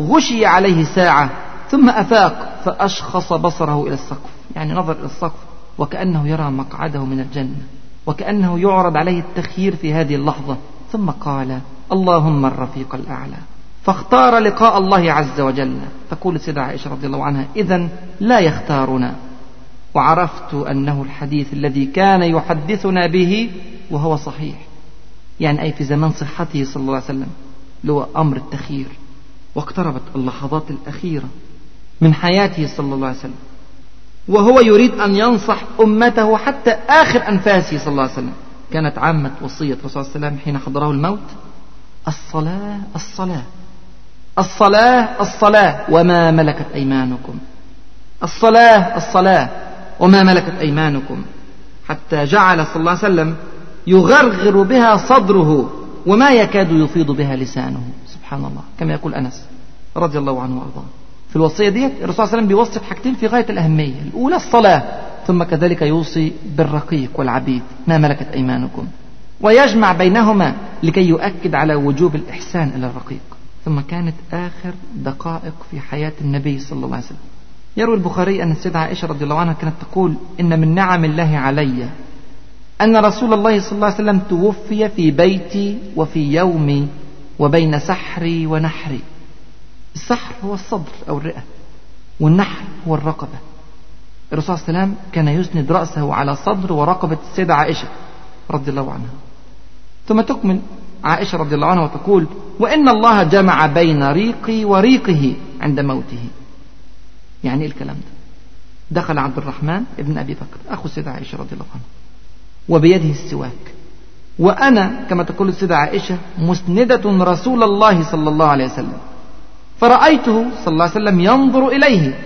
[0.00, 1.30] غشي عليه ساعة
[1.70, 5.38] ثم أفاق فأشخص بصره إلى السقف يعني نظر إلى السقف
[5.78, 7.62] وكأنه يرى مقعده من الجنة
[8.06, 10.56] وكأنه يعرض عليه التخيير في هذه اللحظة
[10.92, 11.60] ثم قال
[11.92, 13.36] اللهم الرفيق الأعلى.
[13.82, 15.78] فاختار لقاء الله عز وجل.
[16.10, 17.88] تقول السيدة عائشة رضي الله عنها إذا
[18.20, 19.14] لا يختارنا.
[19.94, 23.50] وعرفت أنه الحديث الذي كان يحدثنا به
[23.90, 24.56] وهو صحيح
[25.40, 27.28] يعني أي في زمان صحته صلى الله عليه وسلم.
[27.86, 28.86] هو أمر التخيير
[29.54, 31.28] واقتربت اللحظات الأخيرة
[32.00, 33.34] من حياته صلى الله عليه وسلم.
[34.28, 38.32] وهو يريد أن ينصح أمته حتى آخر أنفاسه صلى الله عليه وسلم.
[38.72, 41.18] كانت عامة وصية الرسول صلى الله عليه وسلم حين حضره الموت.
[42.08, 43.42] الصلاة الصلاة.
[44.38, 45.84] الصلاة الصلاة.
[45.90, 47.38] وما ملكت أيمانكم.
[48.22, 49.50] الصلاة الصلاة.
[50.00, 51.22] وما ملكت أيمانكم.
[51.88, 53.36] حتى جعل صلى الله عليه وسلم
[53.86, 55.77] يغرغر بها صدره.
[56.06, 57.80] وما يكاد يفيض بها لسانه.
[58.06, 58.62] سبحان الله.
[58.80, 59.44] كما يقول أنس
[59.96, 60.84] رضي الله عنه وأرضاه.
[61.30, 64.02] في الوصية ديت الرسول صلى الله عليه وسلم بيوصي بحاجتين في غاية الأهمية.
[64.02, 64.82] الأولى الصلاة
[65.26, 67.62] ثم كذلك يوصي بالرقيق والعبيد.
[67.86, 68.86] ما ملكت أيمانكم؟
[69.40, 73.20] ويجمع بينهما لكي يؤكد على وجوب الإحسان إلى الرقيق.
[73.64, 77.18] ثم كانت آخر دقائق في حياة النبي صلى الله عليه وسلم.
[77.76, 81.88] يروي البخاري أن السيدة عائشة رضي الله عنها كانت تقول إن من نعم الله علي
[82.80, 86.88] أن رسول الله صلى الله عليه وسلم توفي في بيتي وفي يومي
[87.38, 89.00] وبين سحري ونحري.
[89.94, 91.42] السحر هو الصدر أو الرئة
[92.20, 93.38] والنحر هو الرقبة.
[94.32, 97.88] الرسول صلى الله عليه وسلم كان يسند رأسه على صدر ورقبة السيدة عائشة
[98.50, 99.14] رضي الله عنها.
[100.08, 100.60] ثم تكمل
[101.04, 102.26] عائشة رضي الله عنها وتقول
[102.60, 106.24] وإن الله جمع بين ريقي وريقه عند موته.
[107.44, 111.66] يعني إيه الكلام ده؟ دخل عبد الرحمن ابن أبي بكر أخو السيدة عائشة رضي الله
[111.74, 111.97] عنها.
[112.68, 113.52] وبيده السواك.
[114.38, 118.98] وأنا كما تقول السيدة عائشة مسندة رسول الله صلى الله عليه وسلم.
[119.80, 122.18] فرأيته صلى الله عليه وسلم ينظر إليه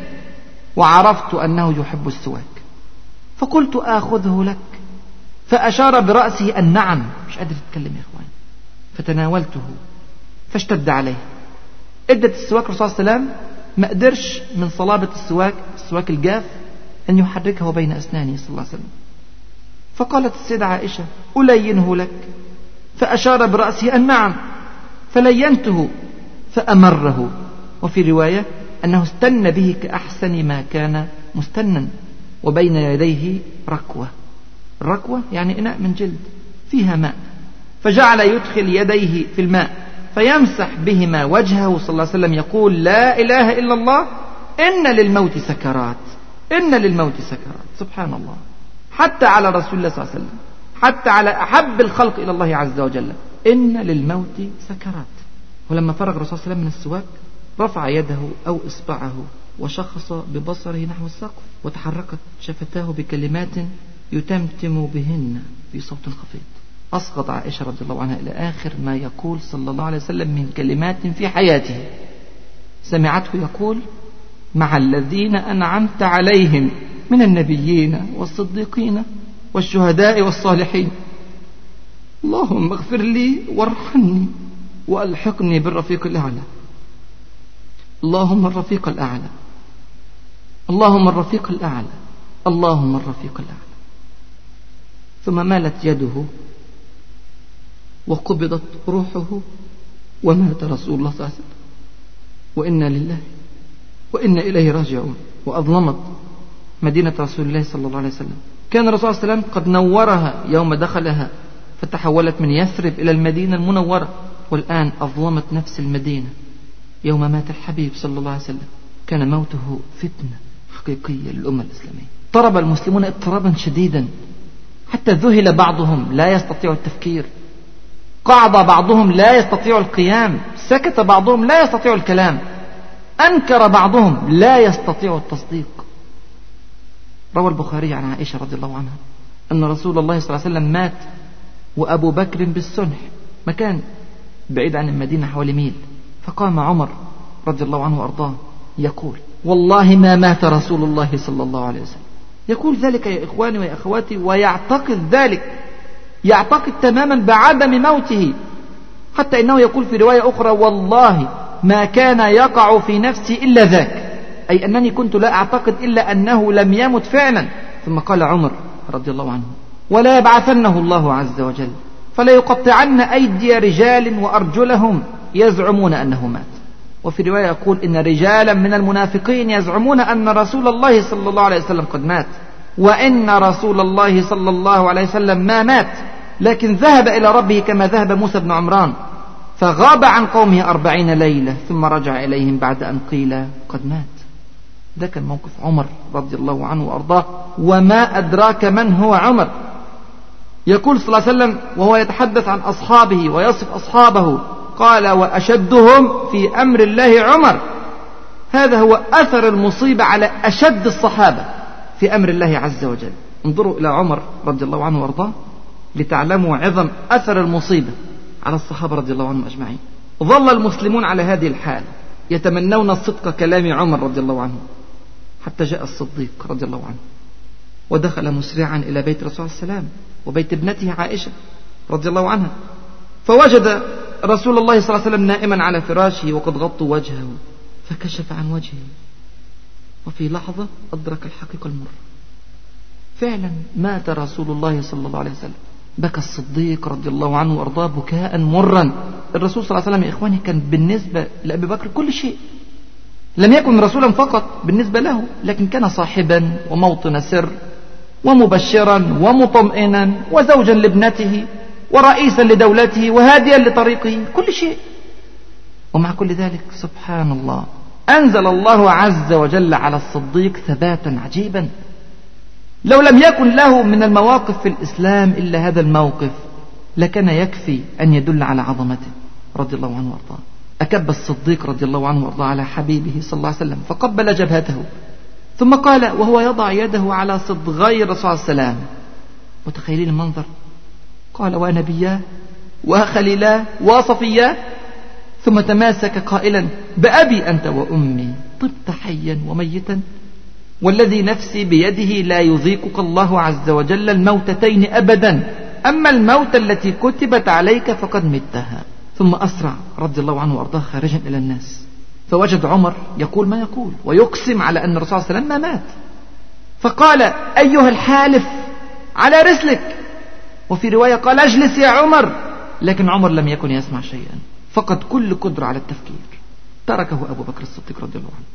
[0.77, 2.53] وعرفت أنه يحب السواك.
[3.39, 4.57] فقلت آخذه لك.
[5.47, 8.27] فأشار برأسه أن نعم مش قادر تتكلم يا إخوان.
[8.99, 9.61] فتناولته
[10.53, 11.15] فاشتد عليه.
[12.11, 13.37] إدت السواك الرسول صلى الله عليه وسلم
[13.77, 16.45] ما قدرش من صلابة السواك السواك الجاف
[17.11, 18.89] أن يحركه بين أسنانه صلى الله عليه وسلم.
[19.95, 21.05] فقالت السيدة عائشة
[21.37, 22.11] ألينه لك؟
[22.99, 24.35] فأشار برأسه أن نعم
[25.15, 25.89] فلينته
[26.55, 27.31] فأمره.
[27.83, 28.45] وفي رواية
[28.85, 31.87] أنه استن به كأحسن ما كان مستنا
[32.43, 33.39] وبين يديه
[33.69, 34.09] ركوة.
[34.83, 36.19] الركوة يعني إناء من جلد
[36.71, 37.15] فيها ماء.
[37.85, 39.71] فجعل يدخل يديه في الماء
[40.15, 44.07] فيمسح بهما وجهه صلى الله عليه وسلم يقول لا إله إلا الله
[44.61, 45.97] إن للموت سكرات
[46.53, 47.67] إن للموت سكرات.
[47.79, 48.37] سبحان الله.
[48.93, 50.39] حتى على رسول الله صلى الله عليه وسلم.
[50.83, 53.13] حتى على أحب الخلق إلى الله عز وجل.
[53.47, 54.39] إن للموت
[54.69, 55.15] سكرات.
[55.71, 57.05] ولما فرغ الرسول صلى الله عليه وسلم من السواك
[57.61, 59.13] رفع يده أو إصبعه
[59.59, 63.57] وشخص ببصره نحو السقف وتحركت شفتاه بكلمات
[64.13, 66.41] يتمتم بهن في صوت خفيض
[66.93, 71.07] أسقط عائشة رضي الله عنها إلى آخر ما يقول صلى الله عليه وسلم من كلمات
[71.07, 71.85] في حياته.
[72.85, 73.79] سمعته يقول
[74.55, 76.71] مع الذين أنعمت عليهم
[77.13, 79.03] من النبيين والصديقين
[79.55, 80.91] والشهداء والصالحين.
[82.25, 84.27] اللهم اغفر لي وارحمني
[84.89, 86.43] وألحقني بالرفيق الأعلى.
[88.05, 89.31] اللهم الرفيق الأعلى.
[90.71, 91.93] اللهم الرفيق الأعلى.
[92.47, 93.73] اللهم الرفيق الأعلى.
[95.25, 96.25] ثم مالت يده
[98.07, 99.41] وقبضت روحه
[100.23, 101.53] ومات رسول الله صلى الله عليه وسلم.
[102.57, 103.19] وإنا لله
[104.13, 105.17] وإنا إليه راجعون.
[105.47, 105.99] وأظلمت
[106.83, 108.37] مدينة رسول الله صلى الله عليه وسلم.
[108.71, 111.29] كان الرسول صلى الله عليه وسلم قد نورها يوم دخلها
[111.83, 114.09] فتحولت من يثرب إلى المدينة المنورة.
[114.51, 116.27] والآن أظلمت نفس المدينة.
[117.05, 118.67] يوم مات الحبيب صلى الله عليه وسلم
[119.07, 120.37] كان موته فتنة
[120.77, 122.07] حقيقية للأمة الإسلامية.
[122.27, 124.07] اضطرب المسلمون اضطرابا شديدا.
[124.91, 127.25] حتى ذهل بعضهم لا يستطيع التفكير.
[128.25, 130.41] قعد بعضهم لا يستطيع القيام.
[130.57, 132.39] سكت بعضهم لا يستطيع الكلام.
[133.21, 135.82] أنكر بعضهم لا يستطيع التصديق.
[137.37, 138.93] روى البخاري عن عائشة رضي الله عنها
[139.53, 140.93] أن رسول الله صلى الله عليه وسلم مات
[141.77, 142.99] وأبو بكر بالسنح
[143.47, 143.81] مكان
[144.51, 145.73] بعيد عن المدينة حوالي ميل.
[146.23, 146.89] فقام عمر
[147.49, 148.35] رضي الله عنه وأرضاه
[148.79, 152.03] يقول والله ما مات رسول الله صلى الله عليه وسلم.
[152.49, 155.43] يقول ذلك يا إخواني ويا أخواتي ويعتقد ذلك
[156.25, 158.35] يعتقد تماما بعدم موته.
[159.17, 161.29] حتى إنه يقول في رواية أخرى والله
[161.63, 164.02] ما كان يقع في نفسي إلا ذاك.
[164.53, 167.43] أي أنني كنت لا أعتقد إلا أنه لم يمت فعلا.
[167.87, 168.51] ثم قال عمر
[168.93, 169.43] رضي الله عنه
[169.91, 171.73] ولا يبعثنه الله عز وجل
[172.17, 175.03] فلا يقطعن أيدي رجال وأرجلهم
[175.35, 176.53] يزعمون أنه مات.
[177.05, 181.85] وفي رواية يقول إن رجالا من المنافقين يزعمون أن رسول الله صلى الله عليه وسلم
[181.93, 182.27] قد مات
[182.79, 185.93] وإن رسول الله صلى الله عليه وسلم ما مات
[186.41, 188.93] لكن ذهب إلى ربه كما ذهب موسى بن عمران
[189.59, 194.22] فغاب عن قومه أربعين ليلة ثم رجع إليهم بعد أن قيل قد مات.
[194.97, 197.25] ده كان موقف عمر رضي الله عنه وأرضاه.
[197.59, 199.49] وما أدراك من هو عمر.
[200.67, 204.39] يقول صلى الله عليه وسلم وهو يتحدث عن أصحابه ويصف أصحابه.
[204.79, 207.61] قال وأشدهم في أمر الله عمر.
[208.53, 211.45] هذا هو أثر المصيبة على أشد الصحابة
[212.01, 213.13] في أمر الله عز وجل.
[213.47, 215.31] انظروا إلى عمر رضي الله عنه وأرضاه
[215.97, 217.93] لتعلموا عظم أثر المصيبة
[218.47, 219.79] على الصحابة رضي الله عنهم أجمعين.
[220.23, 221.83] ظل المسلمون على هذه الحال
[222.31, 224.55] يتمنون صدق كلام عمر رضي الله عنه.
[225.45, 226.97] حتى جاء الصديق رضي الله عنه
[227.91, 229.89] ودخل مسرعا إلى بيت الرسول عليه وسلم
[230.27, 231.31] وبيت ابنته عائشة
[231.91, 232.51] رضي الله عنها.
[233.27, 233.83] فوجد
[234.25, 237.29] رسول الله صلى الله عليه وسلم نائما على فراشه وقد غطوا وجهه
[237.89, 238.85] فكشف عن وجهه.
[240.07, 241.99] وفي لحظة أدرك الحقيقة المرة
[243.21, 245.61] فعلا مات رسول الله صلى الله عليه وسلم.
[245.99, 248.93] بكى الصديق رضي الله عنه وأرضاه بكاء مرا.
[249.35, 252.37] الرسول صلى الله عليه وسلم يا إخواني كان بالنسبة لأبي بكر كل شيء.
[253.37, 257.49] لم يكن رسولا فقط بالنسبة له لكن كان صاحبا وموطن سر
[258.25, 261.45] ومبشرا ومطمئنا وزوجا لابنته
[261.91, 264.77] ورئيسا لدولته وهاديا لطريقه كل شيء.
[265.95, 267.65] ومع كل ذلك سبحان الله
[268.09, 271.69] أنزل الله عز وجل على الصديق ثباتا عجيبا.
[272.85, 276.31] لو لم يكن له من المواقف في الإسلام إلا هذا الموقف
[276.97, 279.11] لكان يكفي أن يدل على عظمته
[279.57, 280.43] رضي الله عنه وأرضاه.
[280.83, 284.83] أكب الصديق رضي الله عنه وأرضاه على حبيبه صلى الله عليه وسلم فقبل جبهته.
[285.59, 288.77] ثم قال وهو يضع يده على صدغي الرسول صلى الله عليه وسلم.
[289.67, 290.45] متخيلين المنظر؟
[291.35, 292.21] قال ونبياه
[292.85, 294.57] وخليلاه وصفياه
[295.45, 296.67] ثم تماسك قائلا
[296.97, 300.01] بأبي أنت وأمي طبت حيا وميتا.
[300.83, 305.55] والذي نفسي بيده لا يذيقك الله عز وجل الموتتين أبدا.
[305.87, 308.83] أما الموت التي كتبت عليك فقد متها.
[309.19, 311.85] ثم أسرع رضي الله عنه وأرضاه خارجا إلى الناس.
[312.31, 315.85] فوجد عمر يقول ما يقول ويقسم على أن الرسول صلى الله عليه وسلم ما مات.
[316.81, 317.23] فقال
[317.59, 318.47] أيها الحالف
[319.17, 319.97] على رسلك.
[320.71, 322.33] وفي رواية قال أجلس يا عمر.
[322.83, 324.39] لكن عمر لم يكن يسمع شيئا.
[324.73, 326.41] فقد كل قدرة على التفكير.
[326.87, 328.47] تركه أبو بكر الصديق رضي الله عنه.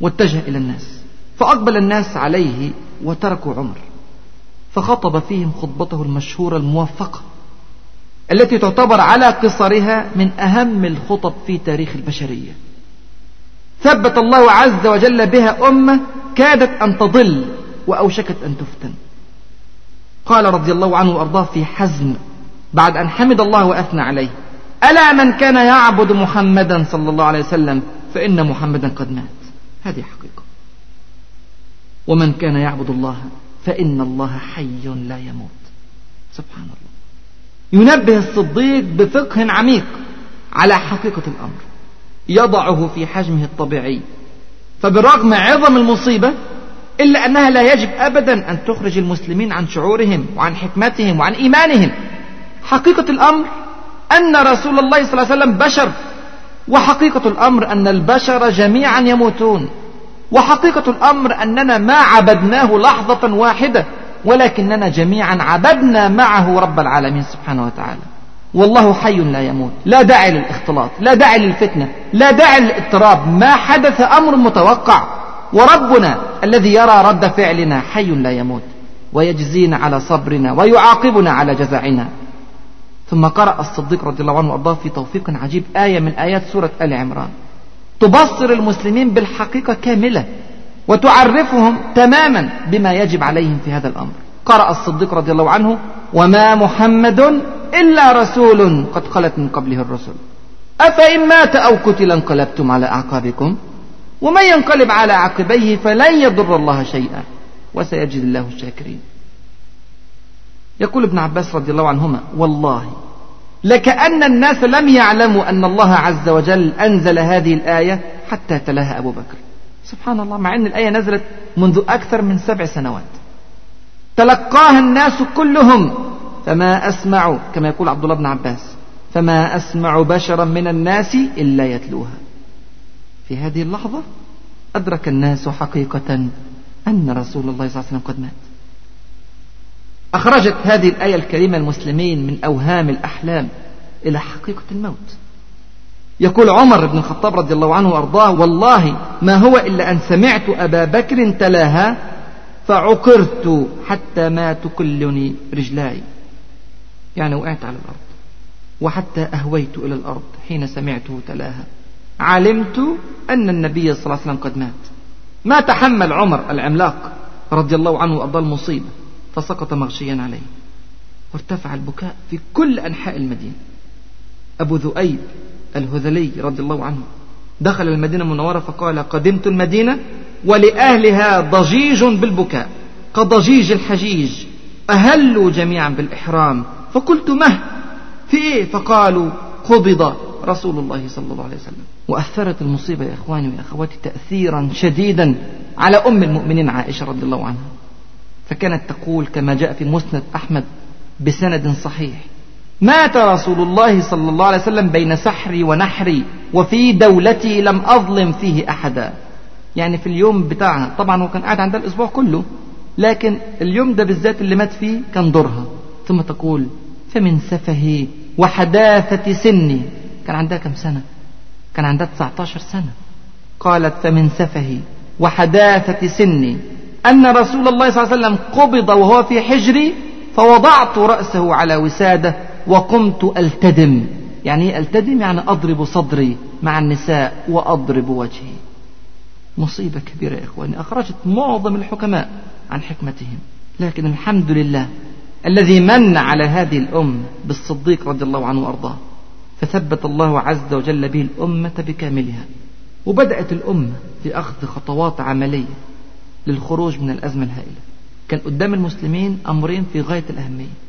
[0.00, 1.00] واتجه إلى الناس.
[1.38, 2.70] فأقبل الناس عليه
[3.04, 3.78] وتركوا عمر.
[4.74, 7.20] فخطب فيهم خطبته المشهورة الموفقة
[8.32, 12.52] التي تعتبر على قصرها من أهم الخطب في تاريخ البشرية.
[13.82, 16.00] ثبت الله عز وجل بها أمة
[16.36, 17.44] كادت أن تضل
[17.86, 18.94] وأوشكت أن تفتن.
[20.26, 22.14] قال رضي الله عنه وأرضاه في حزم
[22.74, 24.28] بعد أن حمد الله وأثنى عليه.
[24.90, 27.82] ألا من كان يعبد محمدا صلى الله عليه وسلم
[28.14, 29.40] فإن محمدا قد مات.
[29.84, 30.42] هذه حقيقة.
[32.06, 33.16] ومن كان يعبد الله
[33.64, 35.64] فإن الله حي لا يموت.
[36.32, 36.83] سبحان الله.
[37.74, 39.84] ينبه الصديق بفقه عميق
[40.52, 41.60] على حقيقة الأمر
[42.28, 44.00] يضعه في حجمه الطبيعي.
[44.82, 46.32] فبرغم عظم المصيبة
[47.00, 51.90] إلا أنها لا يجب أبدا أن تخرج المسلمين عن شعورهم وعن حكمتهم وعن إيمانهم.
[52.64, 53.44] حقيقة الأمر
[54.12, 55.88] أن رسول الله صلى الله عليه وسلم بشر
[56.68, 59.68] وحقيقة الأمر أن البشر جميعا يموتون
[60.32, 63.84] وحقيقة الأمر أننا ما عبدناه لحظة واحدة.
[64.24, 68.00] ولكننا جميعا عبدنا معه رب العالمين سبحانه وتعالى.
[68.54, 69.70] والله حي لا يموت.
[69.84, 73.28] لا داعي للاختلاط لا داعي للفتنة لا داعي للاضطراب.
[73.28, 75.04] ما حدث أمر متوقع.
[75.52, 78.62] وربنا الذي يرى رد فعلنا حي لا يموت.
[79.12, 82.06] ويجزينا على صبرنا ويعاقبنا على جزعنا.
[83.10, 86.92] ثم قرأ الصديق رضي الله عنه وأرضاه في توفيق عجيب آية من آيات سورة آل
[86.92, 87.28] عمران.
[88.00, 90.24] تبصر المسلمين بالحقيقة كاملة.
[90.88, 94.12] وتعرفهم تماما بما يجب عليهم في هذا الأمر.
[94.46, 95.78] قرأ الصديق رضي الله عنه
[96.12, 97.20] وما محمد
[97.74, 100.12] إلا رسول قد خلت من قبله الرسل.
[100.80, 103.56] أفإن مات أو قتل انقلبتم على أعقابكم
[104.20, 107.22] ومن ينقلب على عقبيه فلن يضر الله شيئا.
[107.74, 109.00] وسيجزي الله الشاكرين.
[110.80, 112.92] يقول ابن عباس رضي الله عنهما والله
[113.64, 119.38] لكأن الناس لم يعلموا أن الله عز وجل أنزل هذه الآية حتى تلاها أبو بكر.
[119.84, 121.22] سبحان الله مع أن الآية نزلت
[121.56, 123.02] منذ أكثر من سبع سنوات.
[124.16, 125.94] تلقاها الناس كلهم
[126.46, 128.74] فما أسمع كما يقول عبد الله بن عباس
[129.14, 132.18] فما أسمع بشرا من الناس إلا يتلوها.
[133.28, 134.02] في هذه اللحظة
[134.76, 136.28] أدرك الناس حقيقة
[136.88, 138.30] أن رسول الله صلى الله عليه وسلم قد مات.
[140.14, 143.48] أخرجت هذه الآية الكريمة المسلمين من أوهام الأحلام
[144.06, 145.16] إلى حقيقة الموت.
[146.20, 150.84] يقول عمر بن الخطاب رضي الله عنه وأرضاه والله ما هو إلا أن سمعت أبا
[150.84, 151.96] بكر تلاها
[152.66, 156.00] فعقرت حتى ما تكلني رجلاي.
[157.16, 158.04] يعني وقعت على الأرض
[158.80, 161.64] وحتى أهويت إلى الأرض حين سمعته تلاها.
[162.20, 162.78] علمت
[163.30, 164.82] أن النبي صلى الله عليه وسلم قد مات.
[165.44, 167.12] ما تحمل عمر العملاق
[167.52, 168.88] رضي الله عنه وأرضاه المصيبة
[169.34, 170.46] فسقط مغشيا عليه.
[171.34, 173.54] وارتفع البكاء في كل أنحاء المدينة.
[174.60, 175.18] أبو ذؤيب
[175.76, 176.98] الهذلي رضي الله عنه.
[177.60, 179.98] دخل المدينة المنورة فقال قدمت المدينة
[180.44, 182.68] ولأهلها ضجيج بالبكاء
[183.16, 184.30] كضجيج الحجيج
[184.90, 186.64] أهلوا جميعا بالإحرام.
[186.92, 187.58] فقلت مه
[188.28, 189.30] في إيه؟ فقالوا
[189.64, 190.14] قبض
[190.44, 191.84] رسول الله صلى الله عليه وسلم.
[192.08, 195.34] وأثرت المصيبة يا إخواني ويا أخواتي تأثيرا شديدا
[195.78, 197.66] على أم المؤمنين عائشة رضي الله عنها.
[198.50, 200.64] فكانت تقول كما جاء في مسند أحمد
[201.20, 202.24] بسند صحيح
[202.80, 208.68] مات رسول الله صلى الله عليه وسلم بين سحري ونحري وفي دولتي لم أظلم فيه
[208.70, 209.12] أحدا.
[209.76, 212.42] يعني في اليوم بتاعها طبعا هو كان قاعد عندها الأسبوع كله
[212.98, 215.64] لكن اليوم ده بالذات اللي مات فيه كان دورها.
[216.08, 216.66] ثم تقول
[217.14, 218.06] فمن سفهي
[218.38, 219.82] وحداثة سني.
[220.26, 221.00] كان عندها كم سنة؟
[221.74, 222.92] كان عندها 19 سنة.
[223.60, 224.78] قالت فمن سفهي
[225.20, 226.56] وحداثة سني.
[227.06, 229.94] أن رسول الله صلى الله عليه وسلم قبض وهو في حجري
[230.36, 232.34] فوضعت رأسه على وسادة
[232.66, 234.06] وقمت ألتدم.
[234.44, 238.54] يعني ألتدم يعني أضرب صدري مع النساء وأضرب وجهي.
[239.58, 240.80] مصيبة كبيرة يا إخواني.
[240.80, 242.30] أخرجت معظم الحكماء
[242.70, 243.38] عن حكمتهم.
[243.80, 244.88] لكن الحمد لله
[245.46, 248.96] الذي من على هذه الأمة بالصديق رضي الله عنه وأرضاه.
[249.60, 252.44] فثبت الله عز وجل به الأمة بكاملها.
[253.06, 253.92] وبدأت الأمة
[254.22, 255.74] في أخذ خطوات عملية
[256.46, 257.80] للخروج من الأزمة الهائلة.
[258.28, 260.83] كان قدام المسلمين أمرين في غاية الأهمية.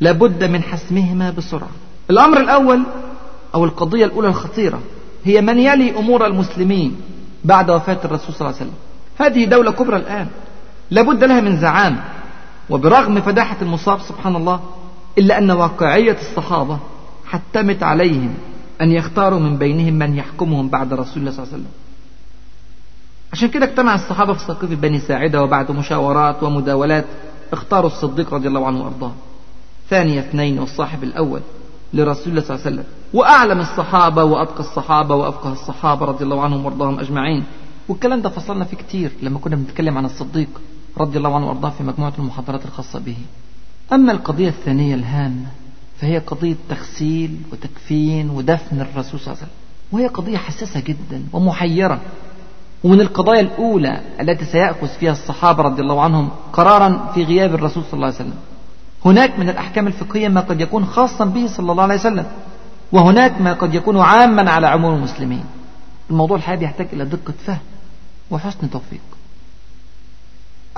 [0.00, 1.70] لابد من حسمهما بسرعة.
[2.10, 2.82] الأمر الأول
[3.54, 4.80] أو القضية الأولى الخطيرة
[5.24, 6.96] هي من يلي أمور المسلمين
[7.44, 8.78] بعد وفاة الرسول صلى الله عليه وسلم.
[9.18, 10.26] هذه دولة كبرى الآن
[10.90, 12.00] لابد لها من زعام.
[12.70, 14.60] وبرغم فداحة المصاب سبحان الله
[15.18, 16.78] إلا أن واقعية الصحابة
[17.26, 18.34] حتمت عليهم
[18.80, 21.72] أن يختاروا من بينهم من يحكمهم بعد رسول الله صلى الله عليه وسلم.
[23.32, 27.04] عشان كده اجتمع الصحابة في سقيف بني ساعدة وبعد مشاورات ومداولات
[27.52, 29.12] اختاروا الصديق رضي الله عنه وأرضاه.
[29.90, 31.40] ثاني اثنين والصاحب الأول
[31.94, 32.84] لرسول الله صلى الله عليه وسلم.
[33.14, 37.44] وأعلم الصحابة وأتقى الصحابة وأفقه الصحابة رضي الله عنهم وأرضاهم أجمعين.
[37.88, 40.48] والكلام ده فصلنا فيه كتير لما كنا بنتكلم عن الصديق
[40.98, 43.16] رضي الله عنه وأرضاه في مجموعة المحاضرات الخاصة به.
[43.92, 45.46] أما القضية الثانية الهامة
[46.00, 49.50] فهي قضية تغسيل وتكفين ودفن الرسول صلى الله عليه وسلم.
[49.92, 52.00] وهي قضية حساسة جدا ومحيرة.
[52.84, 57.94] ومن القضايا الأولى التي سيأخذ فيها الصحابة رضي الله عنهم قرارا في غياب الرسول صلى
[57.94, 58.34] الله عليه وسلم.
[59.04, 62.26] هناك من الأحكام الفقهية ما قد يكون خاصا به صلى الله عليه وسلم
[62.92, 65.44] وهناك ما قد يكون عاما على عموم المسلمين.
[66.10, 67.58] الموضوع الحقيقي يحتاج إلى دقة فهم
[68.30, 69.00] وحسن توفيق.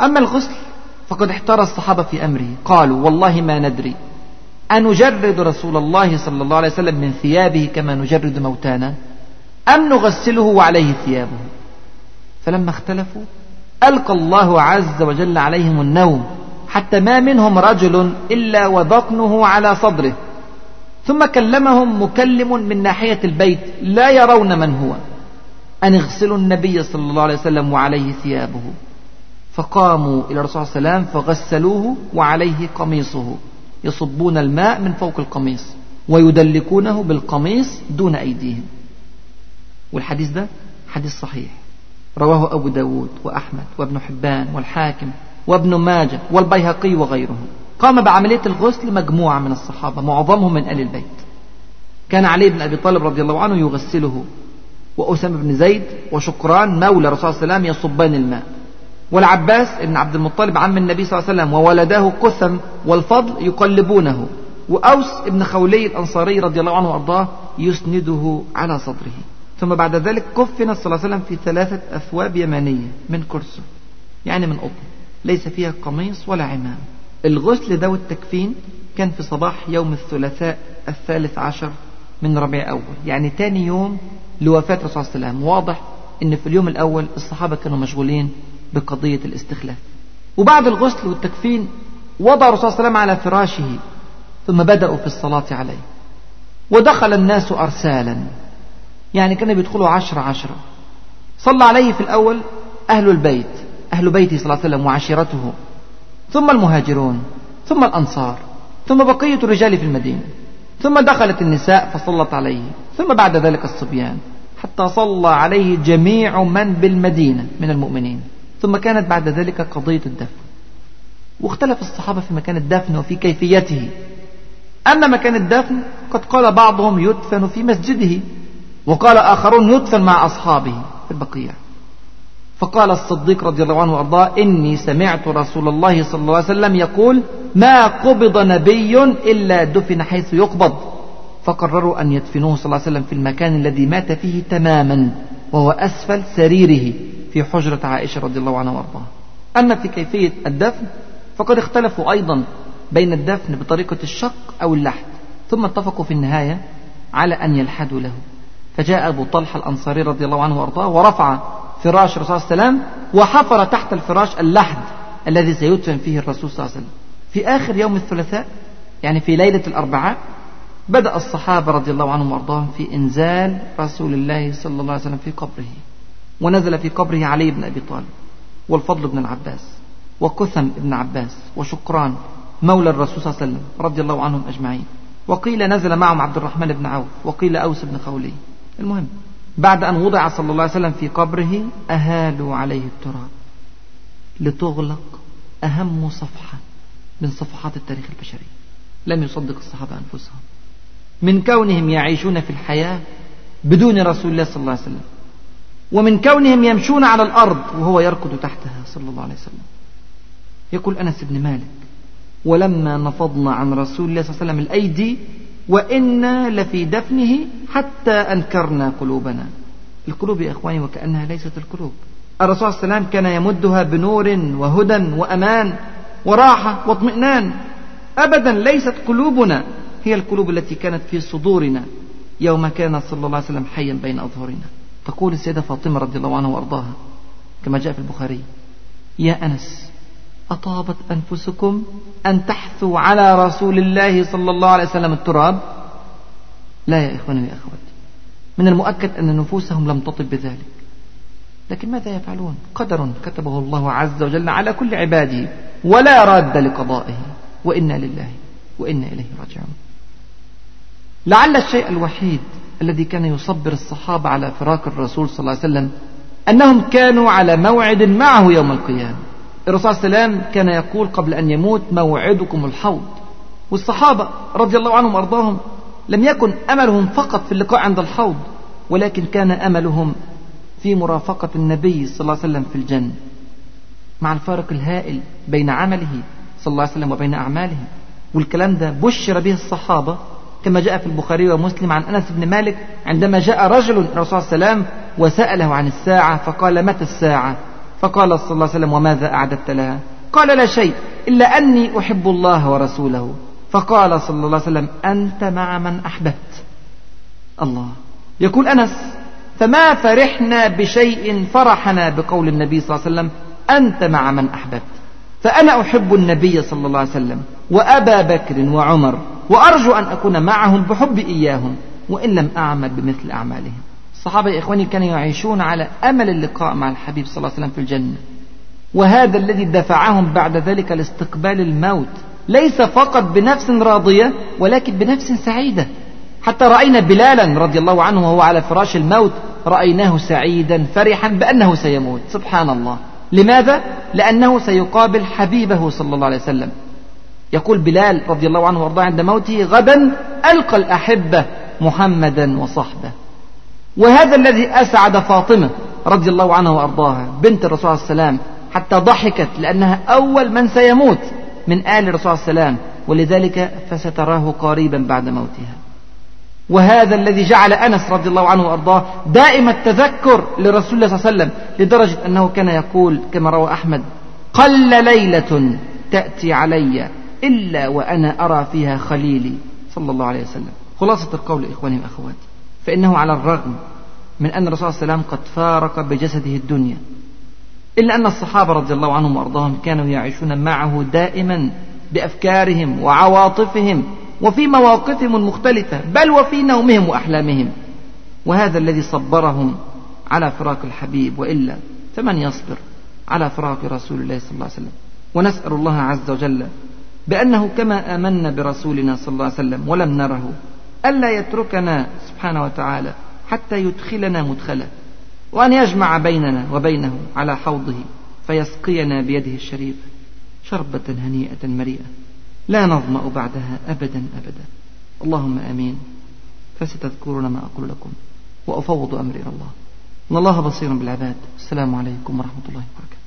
[0.01, 0.55] أما الغسل
[1.09, 3.95] فقد احتار الصحابة في أمره قالوا والله ما ندري
[4.73, 8.95] أنجرد رسول الله صلى الله عليه وسلم من ثيابه كما نجرد موتانا؟
[9.69, 11.39] أم نغسله وعليه ثيابه؟
[12.45, 13.23] فلما اختلفوا
[13.85, 16.40] ألقى الله عز وجل عليهم النوم
[16.71, 20.13] حتى ما منهم رجل إلا وبطنه على صدره.
[21.05, 24.95] ثم كلمهم مكلم من ناحية البيت لا يرون من هو.
[25.85, 28.63] أن اغسلوا النبي صلى الله عليه وسلم وعليه ثيابه.
[29.53, 33.35] فقاموا إلى الرسول صلى الله عليه وسلم فغسلوه وعليه قميصه.
[33.85, 35.67] يصبون الماء من فوق القميص
[36.09, 38.63] ويدلكونه بالقميص دون أيديهم.
[39.93, 40.47] والحديث ده
[40.89, 41.51] حديث صحيح.
[42.19, 45.11] رواه أبو داود وأحمد وابن حبان والحاكم.
[45.51, 47.47] وابن ماجه والبيهقي وغيرهم.
[47.79, 51.17] قام بعملية الغسل مجموعة من الصحابة معظمهم من آل البيت.
[52.09, 54.25] كان علي بن أبي طالب رضي الله عنه يغسله
[54.97, 55.83] وأسامة بن زيد
[56.13, 58.43] وشكران مولى رسول الله صلى الله عليه وسلم يصبان الماء.
[59.13, 64.27] والعباس بن عبد المطلب عم النبي صلى الله عليه وسلم وولده قثم والفضل يقلبونه.
[64.69, 67.29] وأوس بن خولي الأنصاري رضي الله عنه وأرضاه
[67.59, 69.19] يسنده على صدره.
[69.61, 73.63] ثم بعد ذلك كفن صلى الله عليه وسلم في ثلاثة أثواب يمانية من كرسه
[74.27, 74.90] يعني من قطن.
[75.25, 76.79] ليس فيها قميص ولا عمام.
[77.25, 78.55] الغسل ده والتكفين
[78.97, 80.59] كان في صباح يوم الثلاثاء
[80.89, 81.71] الثالث عشر
[82.23, 83.99] من ربيع أول يعني تاني يوم
[84.41, 85.49] لوفاة الرسول صلى الله عليه وسلم.
[85.49, 85.81] واضح
[86.23, 88.31] إن في اليوم الأول الصحابة كانوا مشغولين
[88.73, 89.77] بقضية الاستخلاف.
[90.37, 91.69] وبعد الغسل والتكفين
[92.21, 93.79] وضع الرسول صلى الله عليه وسلم على فراشه
[94.47, 95.79] ثم بدأوا في الصلاة عليه.
[96.71, 98.17] ودخل الناس أرسالا
[99.15, 100.57] يعني كانوا بيدخلوا عشرة عشرة.
[101.39, 102.41] صلى عليه في الأول
[102.91, 103.60] أهل البيت.
[103.93, 105.53] أهل بيته صلى الله عليه وسلم وعشيرته
[106.33, 107.23] ثم المهاجرون
[107.67, 108.39] ثم الأنصار
[108.87, 110.23] ثم بقية الرجال في المدينة
[110.81, 112.63] ثم دخلت النساء فصلت عليه
[112.99, 114.19] ثم بعد ذلك الصبيان
[114.63, 118.21] حتى صلى عليه جميع من بالمدينة من المؤمنين
[118.63, 120.41] ثم كانت بعد ذلك قضية الدفن.
[121.41, 123.89] واختلف الصحابة في مكان الدفن وفي كيفيته.
[124.87, 128.21] أما مكان الدفن قد قال بعضهم يدفن في مسجده
[128.87, 131.53] وقال آخرون يدفن مع أصحابه في البقيع.
[132.61, 137.23] فقال الصديق رضي الله عنه وأرضاه إني سمعت رسول الله صلى الله عليه وسلم يقول
[137.55, 140.73] ما قبض نبي إلا دفن حيث يقبض.
[141.45, 145.11] فقرروا أن يدفنوه صلى الله عليه وسلم في المكان الذي مات فيه تماما
[145.53, 146.93] وهو أسفل سريره
[147.33, 149.07] في حجرة عائشة رضي الله عنها وأرضاها.
[149.57, 150.87] أما في كيفية الدفن
[151.37, 152.45] فقد اختلفوا أيضا
[152.93, 155.05] بين الدفن بطريقة الشق أو اللحد
[155.51, 156.61] ثم اتفقوا في النهاية
[157.15, 158.13] على أن يلحدوا له.
[158.77, 161.39] فجاء أبو طلحة الأنصاري رضي الله عنه وأرضاه ورفع
[161.83, 162.83] فراش الرسول صلى الله عليه وسلم
[163.15, 164.83] وحفر تحت الفراش اللحد
[165.29, 166.95] الذي سيدفن فيه الرسول صلى الله عليه وسلم.
[167.33, 168.47] في آخر يوم الثلاثاء
[169.03, 170.17] يعني في ليلة الأربعاء
[170.89, 175.31] بدأ الصحابة رضي الله عنهم وأرضاهم في إنزال رسول الله صلى الله عليه وسلم في
[175.31, 175.73] قبره.
[176.41, 178.07] ونزل في قبره علي بن أبي طالب
[178.69, 179.61] والفضل بن العباس
[180.21, 182.15] وكثم بن عباس وشكران
[182.63, 184.85] مولى الرسول صلى الله عليه وسلم رضي الله عنهم أجمعين.
[185.29, 188.33] وقيل نزل معهم عبد الرحمن بن عوف وقيل أوس بن خولي.
[188.81, 189.07] المهم
[189.59, 193.29] بعد أن وضع صلى الله عليه وسلم في قبره أهالوا عليه التراب
[194.41, 195.21] لتغلق
[195.65, 196.59] أهم صفحة
[197.21, 198.47] من صفحات التاريخ البشري.
[199.07, 200.41] لم يصدق الصحابة أنفسهم.
[201.23, 203.01] من كونهم يعيشون في الحياة
[203.65, 205.01] بدون رسول الله صلى الله عليه وسلم.
[205.93, 209.65] ومن كونهم يمشون على الأرض وهو يركض تحتها صلى الله عليه وسلم.
[210.73, 211.67] يقول أنس بن مالك
[212.45, 215.19] ولما نفضنا عن رسول الله صلى الله عليه وسلم الأيدي
[215.71, 217.33] وإنا لفي دفنه
[217.73, 219.47] حتى أنكرنا قلوبنا.
[220.09, 221.93] القلوب يا إخواني وكأنها ليست القلوب.
[222.43, 225.73] الرسول صلى الله عليه وسلم كان يمدها بنور وهدى وأمان
[226.25, 227.53] وراحة واطمئنان.
[228.19, 229.65] أبدا ليست قلوبنا
[230.05, 231.83] هي القلوب التي كانت في صدورنا
[232.41, 234.69] يوم كان صلى الله عليه وسلم حيا بين أظهرنا.
[235.07, 236.93] تقول السيدة فاطمة رضي الله عنها وأرضاها
[237.65, 238.41] كما جاء في البخاري
[239.19, 239.90] يا أنس
[240.51, 241.83] أطابت أنفسكم
[242.27, 245.61] أن تحثوا على رسول الله صلى الله عليه وسلم التراب؟
[246.87, 247.91] لا يا إخواني يا أخواتي
[248.59, 250.71] من المؤكد أن نفوسهم لم تطب بذلك.
[251.71, 255.49] لكن ماذا يفعلون؟ قدر كتبه الله عز وجل على كل عباده
[255.85, 257.19] ولا راد لقضائه.
[257.65, 258.29] وإنا لله
[258.79, 259.75] وإنا إليه راجعون.
[261.27, 262.41] لعل الشيء الوحيد
[262.83, 265.91] الذي كان يصبر الصحابة على فراق الرسول صلى الله عليه وسلم
[266.49, 269.30] أنهم كانوا على موعد معه يوم القيامة.
[269.69, 273.03] الرسول صلى الله عليه وسلم كان يقول قبل أن يموت موعدكم الحوض.
[273.71, 275.59] والصحابة رضي الله عنهم وأرضاهم
[276.09, 278.37] لم يكن أملهم فقط في اللقاء عند الحوض
[278.91, 280.13] ولكن كان أملهم
[280.83, 283.11] في مرافقة النبي صلى الله عليه وسلم في الجنة
[284.21, 286.09] مع الفارق الهائل بين عمله
[286.61, 287.77] صلى الله عليه وسلم وبين أعماله.
[288.35, 290.17] والكلام ده بشر به الصحابة
[290.65, 294.67] كما جاء في البخاري ومسلم عن أنس بن مالك عندما جاء رجل الرسول صلى الله
[294.67, 294.85] عليه وسلم
[295.19, 297.57] وسأله عن الساعة فقال متى الساعة؟
[298.01, 299.99] فقال صلى الله عليه وسلم وماذا أعددت لها؟
[300.33, 300.93] قال لا شيء
[301.29, 303.35] إلا أني أحب الله ورسوله.
[303.71, 306.53] فقال صلى الله عليه وسلم أنت مع من أحببت.
[307.63, 307.89] الله.
[308.41, 308.97] يقول أنس
[309.59, 313.31] فما فرحنا بشيء فرحنا بقول النبي صلى الله عليه وسلم
[313.71, 314.83] أنت مع من أحببت.
[315.43, 319.19] فأنا أحب النبي صلى الله عليه وسلم وأبا بكر وعمر
[319.51, 321.77] وأرجو أن أكون معهم بحب إياهم
[322.09, 323.81] وإن لم أعمل بمثل أعمالهم.
[324.21, 327.81] الصحابة يا إخواني كانوا يعيشون على أمل اللقاء مع الحبيب صلى الله عليه وسلم في
[327.81, 328.17] الجنة.
[328.95, 332.09] وهذا الذي دفعهم بعد ذلك لاستقبال الموت.
[332.49, 335.87] ليس فقط بنفس راضية ولكن بنفس سعيدة.
[336.43, 339.33] حتى رأينا بلالا رضي الله عنه وهو على فراش الموت
[339.67, 342.21] رأيناه سعيدا فرحا بأنه سيموت.
[342.29, 342.99] سبحان الله.
[343.33, 343.81] لماذا؟
[344.15, 346.71] لأنه سيقابل حبيبه صلى الله عليه وسلم.
[347.53, 350.11] يقول بلال رضي الله عنه وأرضاه عند موته غدا
[350.53, 351.45] ألقى الأحبة
[351.81, 353.11] محمدا وصحبه.
[353.97, 355.71] وهذا الذي أسعد فاطمة
[356.07, 358.39] رضي الله عنها وأرضاها بنت الرسول عليه وسلم
[358.73, 361.19] حتى ضحكت لأنها أول من سيموت
[361.69, 362.77] من آل الرسول عليه وسلم
[363.09, 365.75] ولذلك فستراه قريبا بعد موتها.
[366.71, 371.37] وهذا الذي جعل أنس رضي الله عنه وأرضاه دائم التذكر لرسول الله صلى الله عليه
[371.37, 374.03] وسلم لدرجة أنه كان يقول كما روى أحمد
[374.55, 375.79] قل ليلة
[376.13, 377.09] تأتي علي
[377.45, 379.55] إلا وأنا أرى فيها خليلي
[379.95, 380.73] صلى الله عليه وسلم.
[381.01, 382.50] خلاصة القول إخواني وأخواتي.
[382.87, 383.75] فإنه على الرغم
[384.41, 386.97] من أن الرسول صلى الله عليه وسلم قد فارق بجسده الدنيا.
[387.99, 391.71] إلا أن الصحابة رضي الله عنهم وأرضاهم كانوا يعيشون معه دائما
[392.13, 394.05] بأفكارهم وعواطفهم
[394.41, 397.71] وفي مواقفهم المختلفة بل وفي نومهم وأحلامهم.
[398.47, 399.75] وهذا الذي صبرهم
[400.31, 401.77] على فراق الحبيب وإلا
[402.17, 402.77] فمن يصبر
[403.29, 404.93] على فراق رسول الله صلى الله عليه وسلم؟
[405.35, 406.67] ونسأل الله عز وجل
[407.29, 410.53] بأنه كما آمنا برسولنا صلى الله عليه وسلم ولم نره
[411.07, 413.15] ألا يتركنا سبحانه وتعالى
[413.49, 414.89] حتى يدخلنا مدخله
[415.53, 417.95] وأن يجمع بيننا وبينه على حوضه
[418.47, 420.09] فيسقينا بيده الشريفة
[420.65, 422.09] شربة هنيئة مريئة
[422.69, 424.65] لا نظمأ بعدها أبدا أبدا.
[425.25, 425.99] اللهم آمين.
[426.81, 428.11] فستذكرون ما أقول لكم
[428.67, 429.71] وأفوض أمري إلى الله.
[430.31, 431.37] إن الله بصير بالعباد.
[431.59, 433.20] السلام عليكم ورحمة الله وبركاته.